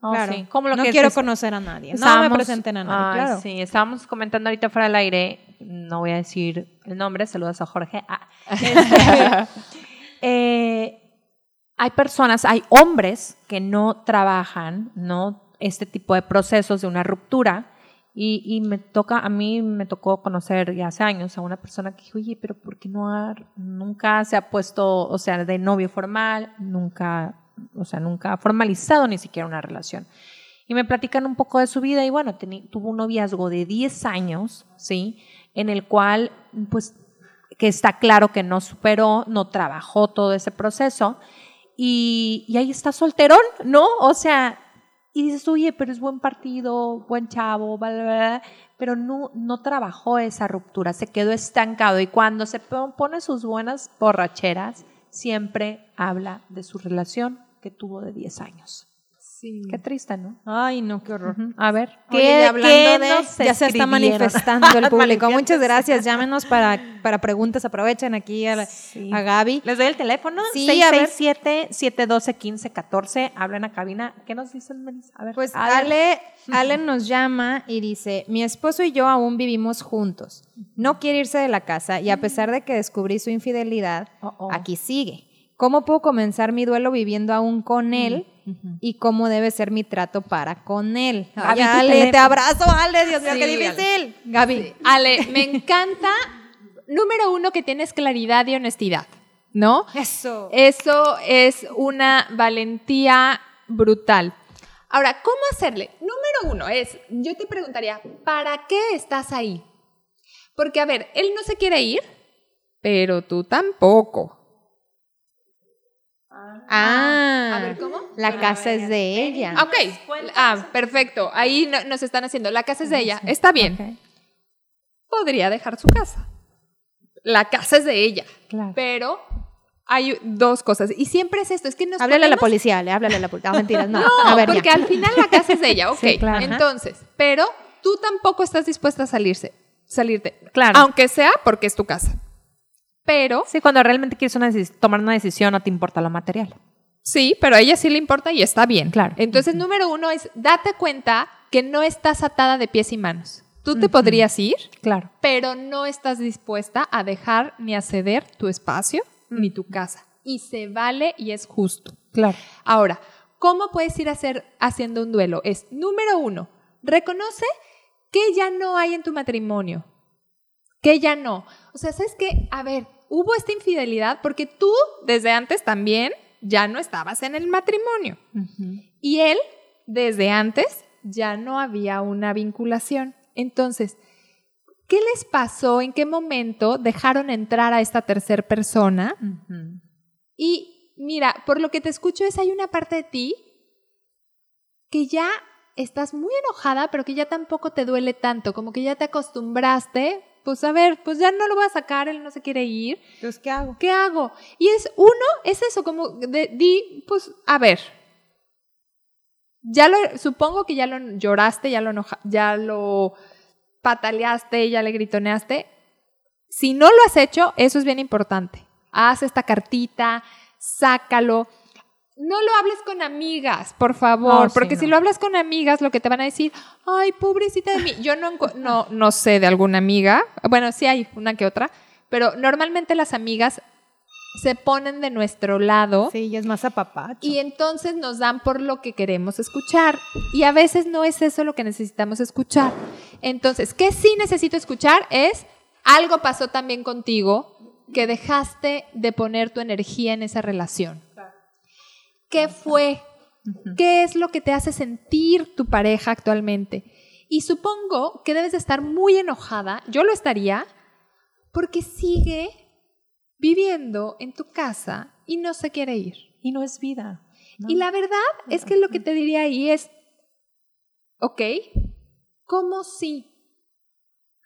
Oh, 0.01 0.11
Claro. 0.11 0.33
sí. 0.33 0.45
¿Cómo 0.49 0.69
lo 0.69 0.75
no 0.75 0.83
que 0.83 0.91
quiero 0.91 1.07
es- 1.07 1.13
conocer 1.15 1.53
a 1.53 1.59
nadie. 1.59 1.95
No 1.95 2.19
me 2.21 2.29
presenten 2.29 2.77
a 2.77 2.83
nadie, 2.83 3.19
Ay, 3.21 3.25
claro. 3.25 3.41
Sí, 3.41 3.61
estábamos 3.61 4.05
comentando 4.05 4.49
ahorita 4.49 4.69
fuera 4.69 4.85
del 4.87 4.95
aire, 4.95 5.39
no 5.59 5.99
voy 5.99 6.11
a 6.11 6.15
decir 6.17 6.79
el 6.85 6.97
nombre, 6.97 7.25
saludos 7.25 7.61
a 7.61 7.65
Jorge. 7.65 8.03
Ah, 8.07 8.27
este, 8.51 9.47
eh, 10.21 11.01
hay 11.77 11.89
personas, 11.91 12.45
hay 12.45 12.63
hombres 12.69 13.37
que 13.47 13.59
no 13.59 14.03
trabajan, 14.03 14.91
¿no? 14.95 15.53
Este 15.59 15.85
tipo 15.85 16.13
de 16.15 16.21
procesos 16.21 16.81
de 16.81 16.87
una 16.87 17.03
ruptura. 17.03 17.71
Y, 18.19 18.41
y 18.45 18.61
me 18.61 18.79
toca, 18.79 19.19
a 19.19 19.29
mí 19.29 19.61
me 19.61 19.85
tocó 19.85 20.23
conocer 20.23 20.73
ya 20.73 20.87
hace 20.87 21.03
años 21.03 21.37
a 21.37 21.41
una 21.41 21.57
persona 21.57 21.95
que 21.95 22.03
dijo, 22.03 22.17
oye, 22.17 22.35
pero 22.39 22.55
¿por 22.55 22.79
qué 22.79 22.89
no 22.89 23.13
ha, 23.13 23.35
nunca 23.55 24.25
se 24.25 24.35
ha 24.35 24.49
puesto, 24.49 25.07
o 25.07 25.17
sea, 25.19 25.45
de 25.45 25.59
novio 25.59 25.87
formal, 25.87 26.51
nunca, 26.57 27.35
o 27.75 27.85
sea, 27.85 27.99
nunca 27.99 28.33
ha 28.33 28.37
formalizado 28.37 29.07
ni 29.07 29.17
siquiera 29.17 29.47
una 29.47 29.61
relación? 29.61 30.07
Y 30.67 30.73
me 30.73 30.83
platican 30.83 31.25
un 31.25 31.35
poco 31.35 31.59
de 31.59 31.67
su 31.67 31.79
vida 31.79 32.03
y 32.05 32.09
bueno, 32.09 32.35
tuvo 32.69 32.89
un 32.89 32.97
noviazgo 32.97 33.49
de 33.49 33.65
10 33.65 34.05
años, 34.05 34.65
¿sí? 34.75 35.23
En 35.53 35.69
el 35.69 35.85
cual, 35.85 36.31
pues, 36.69 36.93
que 37.57 37.67
está 37.67 37.99
claro 37.99 38.29
que 38.29 38.43
no 38.43 38.59
superó, 38.59 39.23
no 39.27 39.47
trabajó 39.47 40.09
todo 40.09 40.33
ese 40.33 40.51
proceso 40.51 41.17
y, 41.77 42.53
ahí 42.57 42.69
está 42.71 42.91
solterón, 42.91 43.39
¿no? 43.63 43.85
O 43.99 44.13
sea, 44.13 44.59
y 45.13 45.23
dices, 45.23 45.47
oye, 45.47 45.73
pero 45.73 45.91
es 45.91 45.99
buen 45.99 46.19
partido, 46.19 47.05
buen 47.07 47.27
chavo, 47.27 47.77
bla, 47.77 47.89
bla, 47.91 48.03
bla", 48.03 48.41
pero 48.77 48.95
no, 48.95 49.31
no 49.33 49.61
trabajó 49.61 50.19
esa 50.19 50.47
ruptura, 50.47 50.93
se 50.93 51.07
quedó 51.07 51.31
estancado 51.31 51.99
y 51.99 52.07
cuando 52.07 52.45
se 52.45 52.59
po- 52.59 52.95
pone 52.95 53.21
sus 53.21 53.45
buenas 53.45 53.89
borracheras, 53.99 54.85
siempre 55.09 55.91
habla 55.95 56.41
de 56.49 56.63
su 56.63 56.77
relación 56.77 57.46
que 57.61 57.71
tuvo 57.71 58.01
de 58.01 58.11
10 58.13 58.41
años. 58.41 58.87
Sí. 59.19 59.61
Qué 59.69 59.77
triste, 59.77 60.17
¿no? 60.17 60.35
Ay, 60.45 60.81
no, 60.81 61.03
qué 61.03 61.13
horror. 61.13 61.35
A 61.57 61.71
ver, 61.71 61.89
Oye, 62.09 62.23
y 62.23 62.43
hablando 62.43 62.67
qué 62.67 62.97
de, 62.97 63.09
nos 63.21 63.37
ya 63.37 63.53
se 63.53 63.67
está 63.67 63.85
manifestando 63.85 64.65
el 64.75 64.85
público. 64.89 65.29
Muchas 65.29 65.59
gracias. 65.59 66.03
Llámenos 66.03 66.47
para, 66.47 66.81
para 67.03 67.19
preguntas. 67.21 67.63
Aprovechen 67.63 68.15
aquí 68.15 68.47
a, 68.47 68.55
la- 68.55 68.65
Sí. 68.65 69.11
a 69.13 69.21
Gaby. 69.21 69.61
Les 69.63 69.77
doy 69.77 69.85
el 69.85 69.95
teléfono. 69.95 70.41
Sí, 70.53 70.81
a 70.81 70.89
ver. 70.89 71.07
667-712-1514. 71.07 73.31
Hablan 73.35 73.63
a 73.65 73.71
cabina. 73.73 74.13
¿Qué 74.25 74.35
nos 74.35 74.51
dicen, 74.53 74.83
Melissa? 74.83 75.11
A 75.15 75.25
ver. 75.25 75.35
Pues 75.35 75.55
a 75.55 75.63
ver. 75.65 75.73
Ale, 75.73 76.19
Ale 76.51 76.77
nos 76.77 77.07
llama 77.07 77.63
y 77.67 77.79
dice, 77.79 78.25
mi 78.27 78.43
esposo 78.43 78.83
y 78.83 78.91
yo 78.91 79.07
aún 79.07 79.37
vivimos 79.37 79.81
juntos. 79.81 80.43
No 80.75 80.99
quiere 80.99 81.19
irse 81.19 81.37
de 81.37 81.47
la 81.47 81.61
casa 81.61 81.99
y 82.01 82.09
a 82.09 82.17
pesar 82.17 82.51
de 82.51 82.61
que 82.61 82.73
descubrí 82.73 83.19
su 83.19 83.29
infidelidad, 83.29 84.07
Oh, 84.21 84.33
oh. 84.39 84.49
aquí 84.51 84.75
sigue. 84.75 85.26
¿Cómo 85.57 85.85
puedo 85.85 86.01
comenzar 86.01 86.51
mi 86.51 86.65
duelo 86.65 86.91
viviendo 86.91 87.33
aún 87.33 87.61
con 87.63 87.93
él? 87.93 88.27
Y 88.79 88.97
cómo 88.97 89.27
debe 89.27 89.51
ser 89.51 89.71
mi 89.71 89.83
trato 89.83 90.21
para 90.21 90.63
con 90.63 90.95
él. 90.95 91.29
Gaby, 91.35 91.61
Ay, 91.61 91.89
Ale, 91.91 92.11
te 92.11 92.17
abrazo, 92.17 92.63
Ale, 92.69 93.05
Dios 93.07 93.21
mío, 93.21 93.33
Sí, 93.33 93.39
qué 93.39 93.43
Ale. 93.43 93.57
difícil. 93.57 94.15
Gaby. 94.23 94.73
Ale, 94.85 95.25
me 95.31 95.43
encanta, 95.43 96.09
número 96.87 97.33
uno, 97.33 97.51
que 97.51 97.61
tienes 97.61 97.91
claridad 97.91 98.47
y 98.47 98.55
honestidad, 98.55 99.05
¿no? 99.51 99.85
Eso. 99.95 100.47
Eso 100.53 101.17
es 101.27 101.67
una 101.75 102.25
valentía 102.37 103.41
brutal. 103.67 104.33
Ahora, 104.89 105.21
¿cómo 105.23 105.37
hacerle? 105.51 105.89
Número 105.99 106.53
uno 106.55 106.69
es, 106.69 106.97
yo 107.09 107.35
te 107.35 107.47
preguntaría, 107.47 107.99
¿para 108.23 108.67
qué 108.67 108.79
estás 108.93 109.33
ahí? 109.33 109.61
Porque, 110.55 110.79
a 110.79 110.85
ver, 110.85 111.07
él 111.15 111.31
no 111.35 111.43
se 111.43 111.57
quiere 111.57 111.81
ir, 111.81 111.99
pero 112.79 113.23
tú 113.23 113.43
tampoco. 113.43 114.36
Ah, 116.69 117.53
A 117.55 117.59
ver, 117.61 117.77
¿cómo? 117.79 118.01
La 118.17 118.39
casa 118.39 118.71
es 118.73 118.89
de 118.89 119.23
ella. 119.23 119.55
Ok, 119.63 119.73
ah, 120.35 120.67
perfecto. 120.71 121.29
Ahí 121.33 121.65
no- 121.65 121.83
nos 121.85 122.03
están 122.03 122.23
haciendo, 122.25 122.51
la 122.51 122.63
casa 122.63 122.83
es 122.83 122.89
de 122.89 122.99
ella. 122.99 123.21
Está 123.25 123.51
bien. 123.51 123.97
Podría 125.09 125.49
dejar 125.49 125.79
su 125.79 125.87
casa. 125.87 126.27
La 127.23 127.45
casa 127.45 127.77
es 127.77 127.85
de 127.85 127.95
ella. 128.03 128.25
Claro. 128.49 128.73
Pero 128.75 129.19
hay 129.85 130.17
dos 130.21 130.63
cosas. 130.63 130.91
Y 130.95 131.05
siempre 131.05 131.41
es 131.41 131.51
esto, 131.51 131.67
es 131.67 131.75
que 131.75 131.85
nos 131.85 132.01
Háblale 132.01 132.25
a 132.25 132.29
la 132.29 132.37
policía, 132.37 132.83
le 132.83 132.91
háblale 132.91 133.15
a 133.15 133.19
la 133.19 133.27
policía. 133.29 133.51
No, 133.51 133.57
mentiras, 133.57 133.89
no. 133.89 133.99
No, 134.23 134.29
a 134.29 134.35
ver, 134.35 134.47
porque 134.47 134.61
ya. 134.63 134.73
al 134.73 134.85
final 134.85 135.11
la 135.15 135.27
casa 135.29 135.53
es 135.53 135.61
de 135.61 135.69
ella, 135.69 135.91
ok. 135.91 135.99
Sí, 135.99 136.17
claro. 136.19 136.43
Entonces, 136.45 136.97
pero 137.15 137.45
tú 137.81 137.97
tampoco 138.01 138.43
estás 138.43 138.65
dispuesta 138.65 139.03
a 139.03 139.07
salirse, 139.07 139.53
salirte. 139.85 140.37
Claro. 140.53 140.77
Aunque 140.79 141.07
sea 141.07 141.31
porque 141.45 141.67
es 141.67 141.75
tu 141.75 141.85
casa. 141.85 142.15
Pero, 143.07 143.43
Sí, 143.47 143.59
cuando 143.61 143.81
realmente 143.81 144.15
quieres 144.17 144.35
una 144.35 144.51
tomar 144.79 144.99
una 144.99 145.13
decisión, 145.13 145.53
no 145.53 145.61
te 145.63 145.69
importa 145.71 146.01
lo 146.01 146.09
material. 146.11 146.53
sí, 147.01 147.35
pero 147.41 147.55
a 147.55 147.59
ella 147.61 147.75
sí 147.77 147.89
le 147.89 147.97
importa 147.97 148.31
y 148.33 148.41
está 148.43 148.65
bien. 148.67 148.91
Claro. 148.91 149.15
Entonces, 149.17 149.55
número 149.55 149.89
uno 149.89 150.11
es, 150.11 150.29
date 150.35 150.73
cuenta 150.77 151.29
que 151.49 151.63
no 151.63 151.81
estás 151.81 152.21
atada 152.21 152.57
de 152.59 152.67
pies 152.67 152.91
y 152.91 152.97
manos. 152.97 153.43
Tú 153.63 153.79
te 153.79 153.87
podrías 153.89 154.37
ir, 154.39 154.55
Claro. 154.81 155.09
pero 155.21 155.55
no 155.55 155.85
estás 155.85 156.19
dispuesta 156.19 156.87
a 156.91 157.03
dejar 157.03 157.53
ni 157.59 157.75
a 157.75 157.81
ceder 157.81 158.25
tu 158.37 158.47
espacio 158.49 159.01
ni 159.29 159.49
tu 159.51 159.65
casa. 159.65 160.05
Y 160.23 160.39
se 160.39 160.67
vale 160.67 161.15
y 161.17 161.31
es 161.31 161.47
justo. 161.47 161.93
Claro. 162.13 162.37
Ahora, 162.65 162.99
¿cómo 163.39 163.69
puedes 163.71 163.97
ir 163.99 164.09
a 164.09 164.13
hacer, 164.13 164.45
haciendo 164.59 165.01
un 165.03 165.11
duelo? 165.13 165.41
Es, 165.45 165.65
número 165.71 166.17
uno, 166.17 166.49
reconoce 166.83 167.45
que 168.11 168.19
ya 168.35 168.51
no 168.51 168.77
hay 168.77 168.93
en 168.93 169.03
tu 169.03 169.11
matrimonio. 169.13 169.85
Que 170.81 170.99
ya 170.99 171.15
no. 171.15 171.45
O 171.73 171.77
sea, 171.77 171.91
¿sabes 171.93 172.15
qué? 172.19 172.47
A 172.51 172.63
ver, 172.63 172.87
hubo 173.09 173.35
esta 173.35 173.53
infidelidad 173.53 174.19
porque 174.21 174.45
tú 174.45 174.71
desde 175.05 175.31
antes 175.31 175.63
también 175.63 176.13
ya 176.41 176.67
no 176.67 176.79
estabas 176.79 177.23
en 177.23 177.35
el 177.35 177.47
matrimonio. 177.47 178.17
Y 179.01 179.19
él, 179.19 179.37
desde 179.85 180.29
antes, 180.29 180.85
ya 181.03 181.37
no 181.37 181.59
había 181.59 182.01
una 182.01 182.33
vinculación. 182.33 183.15
Entonces, 183.35 183.97
¿qué 184.87 184.99
les 185.13 185.25
pasó? 185.25 185.81
¿En 185.81 185.93
qué 185.93 186.05
momento 186.05 186.77
dejaron 186.77 187.29
entrar 187.29 187.73
a 187.73 187.81
esta 187.81 188.01
tercera 188.03 188.43
persona? 188.43 189.15
Y 190.35 190.93
mira, 190.97 191.43
por 191.45 191.59
lo 191.59 191.69
que 191.69 191.81
te 191.81 191.89
escucho 191.89 192.23
es 192.25 192.37
hay 192.37 192.51
una 192.51 192.67
parte 192.67 192.97
de 192.97 193.03
ti 193.03 193.35
que 194.89 195.07
ya 195.07 195.29
estás 195.75 196.13
muy 196.13 196.33
enojada, 196.43 196.89
pero 196.89 197.03
que 197.03 197.13
ya 197.13 197.27
tampoco 197.27 197.71
te 197.71 197.85
duele 197.85 198.13
tanto, 198.13 198.53
como 198.53 198.71
que 198.71 198.83
ya 198.83 198.95
te 198.95 199.05
acostumbraste, 199.05 200.23
pues 200.47 200.63
a 200.63 200.71
ver, 200.71 201.03
pues 201.03 201.19
ya 201.19 201.29
no 201.29 201.45
lo 201.45 201.55
voy 201.55 201.65
a 201.65 201.69
sacar, 201.69 202.07
él 202.07 202.23
no 202.23 202.31
se 202.31 202.41
quiere 202.41 202.63
ir, 202.63 203.01
Entonces, 203.15 203.37
¿qué 203.43 203.51
hago? 203.51 203.75
¿qué 203.77 203.91
hago? 203.91 204.31
Y 204.57 204.69
es 204.69 204.89
uno, 204.95 205.11
es 205.43 205.61
eso, 205.61 205.83
como 205.83 206.07
de, 206.07 206.47
di, 206.53 207.03
pues 207.05 207.33
a 207.45 207.57
ver, 207.57 207.81
ya 209.61 209.89
lo, 209.89 209.97
supongo 210.17 210.63
que 210.63 210.75
ya 210.75 210.87
lo 210.87 210.99
lloraste, 211.17 211.69
ya 211.69 211.81
lo, 211.81 211.89
enoja- 211.91 212.19
ya 212.23 212.55
lo 212.55 213.13
pataleaste, 213.81 214.69
ya 214.69 214.81
le 214.81 214.93
gritoneaste. 214.93 215.67
Si 216.49 216.73
no 216.73 216.87
lo 216.89 216.97
has 217.05 217.17
hecho, 217.17 217.53
eso 217.57 217.77
es 217.77 217.83
bien 217.83 217.99
importante. 217.99 218.65
Haz 218.93 219.23
esta 219.23 219.43
cartita, 219.43 220.23
sácalo. 220.59 221.47
No 222.19 222.41
lo 222.41 222.55
hables 222.55 222.77
con 222.85 223.01
amigas, 223.01 223.75
por 223.77 223.93
favor, 223.93 224.45
Oh, 224.45 224.49
sí, 224.49 224.53
porque 224.53 224.75
si 224.75 224.87
lo 224.87 224.95
hablas 224.97 225.19
con 225.19 225.35
amigas, 225.35 225.81
lo 225.81 225.91
que 225.91 225.99
te 225.99 226.09
van 226.09 226.21
a 226.21 226.23
decir, 226.23 226.51
ay, 226.85 227.11
pobrecita 227.11 227.77
de 227.77 227.83
mí. 227.83 227.93
Yo 228.01 228.15
no, 228.15 228.31
no, 228.55 228.87
no 228.89 229.11
sé 229.11 229.39
de 229.39 229.45
alguna 229.47 229.77
amiga, 229.77 230.23
bueno, 230.49 230.71
sí 230.71 230.85
hay 230.87 231.07
una 231.15 231.35
que 231.35 231.45
otra, 231.45 231.69
pero 232.09 232.35
normalmente 232.35 232.95
las 232.95 233.13
amigas 233.13 233.61
se 234.41 234.55
ponen 234.55 235.01
de 235.01 235.09
nuestro 235.09 235.57
lado 235.57 236.09
Sí, 236.11 236.29
ya 236.29 236.37
es 236.39 236.45
más 236.45 236.63
apapacho. 236.65 237.19
y 237.21 237.39
entonces 237.39 237.95
nos 237.95 238.19
dan 238.19 238.39
por 238.39 238.61
lo 238.61 238.81
que 238.81 238.93
queremos 238.93 239.39
escuchar. 239.39 239.97
Y 240.33 240.43
a 240.43 240.51
veces 240.51 240.85
no 240.85 241.03
es 241.03 241.21
eso 241.21 241.43
lo 241.43 241.53
que 241.53 241.63
necesitamos 241.63 242.19
escuchar. 242.19 242.71
Entonces, 243.21 243.73
¿qué 243.73 243.91
sí 243.91 244.13
necesito 244.17 244.55
escuchar? 244.57 245.07
Es 245.09 245.45
algo 245.83 246.19
pasó 246.19 246.49
también 246.49 246.83
contigo 246.83 247.57
que 247.93 248.05
dejaste 248.05 248.85
de 248.93 249.11
poner 249.11 249.49
tu 249.49 249.59
energía 249.59 250.13
en 250.13 250.21
esa 250.23 250.41
relación. 250.41 251.01
¿Qué 252.29 252.47
fue? 252.47 253.01
¿Qué 253.77 254.03
es 254.03 254.15
lo 254.15 254.29
que 254.29 254.41
te 254.41 254.51
hace 254.51 254.71
sentir 254.71 255.55
tu 255.55 255.65
pareja 255.65 256.11
actualmente? 256.11 256.83
Y 257.29 257.41
supongo 257.41 258.23
que 258.23 258.33
debes 258.33 258.51
de 258.51 258.57
estar 258.57 258.81
muy 258.81 259.17
enojada, 259.17 259.83
yo 259.87 260.03
lo 260.03 260.11
estaría, 260.11 260.65
porque 261.51 261.81
sigue 261.81 262.49
viviendo 263.37 264.15
en 264.19 264.33
tu 264.33 264.51
casa 264.51 265.13
y 265.25 265.37
no 265.37 265.53
se 265.53 265.71
quiere 265.71 265.95
ir. 265.95 266.15
Y 266.41 266.51
no 266.51 266.63
es 266.63 266.79
vida. 266.79 267.25
¿no? 267.59 267.69
Y 267.69 267.75
la 267.75 267.91
verdad 267.91 268.17
es 268.49 268.63
que 268.63 268.77
lo 268.77 268.89
que 268.89 268.99
te 268.99 269.13
diría 269.13 269.41
ahí 269.41 269.69
es, 269.69 269.89
ok, 271.19 271.41
¿cómo 272.45 272.83
sí? 272.83 273.33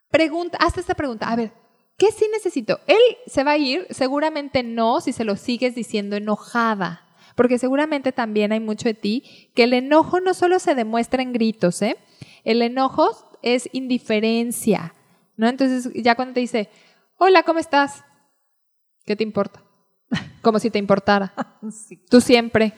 Pregunta, 0.09 0.57
hazte 0.59 0.79
esta 0.79 0.95
pregunta, 0.95 1.29
a 1.29 1.35
ver, 1.35 1.53
¿qué 1.97 2.11
sí 2.11 2.25
necesito? 2.31 2.79
Él 2.87 3.01
se 3.27 3.43
va 3.43 3.51
a 3.51 3.57
ir, 3.57 3.87
seguramente 3.91 4.63
no 4.63 5.01
si 5.01 5.13
se 5.13 5.23
lo 5.23 5.35
sigues 5.35 5.75
diciendo 5.75 6.15
enojada, 6.15 7.00
porque 7.35 7.57
seguramente 7.57 8.11
también 8.11 8.51
hay 8.51 8.59
mucho 8.59 8.87
de 8.87 8.93
ti 8.93 9.49
que 9.55 9.63
el 9.63 9.73
enojo 9.73 10.19
no 10.19 10.33
solo 10.33 10.59
se 10.59 10.75
demuestra 10.75 11.21
en 11.21 11.33
gritos, 11.33 11.81
¿eh? 11.81 11.97
El 12.43 12.61
enojo 12.61 13.09
es 13.41 13.69
indiferencia, 13.73 14.93
¿no? 15.37 15.47
Entonces, 15.47 15.91
ya 15.95 16.15
cuando 16.15 16.33
te 16.33 16.39
dice, 16.39 16.69
hola, 17.17 17.43
¿cómo 17.43 17.59
estás? 17.59 18.03
¿Qué 19.05 19.15
te 19.15 19.23
importa? 19.23 19.63
Como 20.41 20.59
si 20.59 20.69
te 20.69 20.79
importara. 20.79 21.33
Tú 22.09 22.21
siempre. 22.21 22.73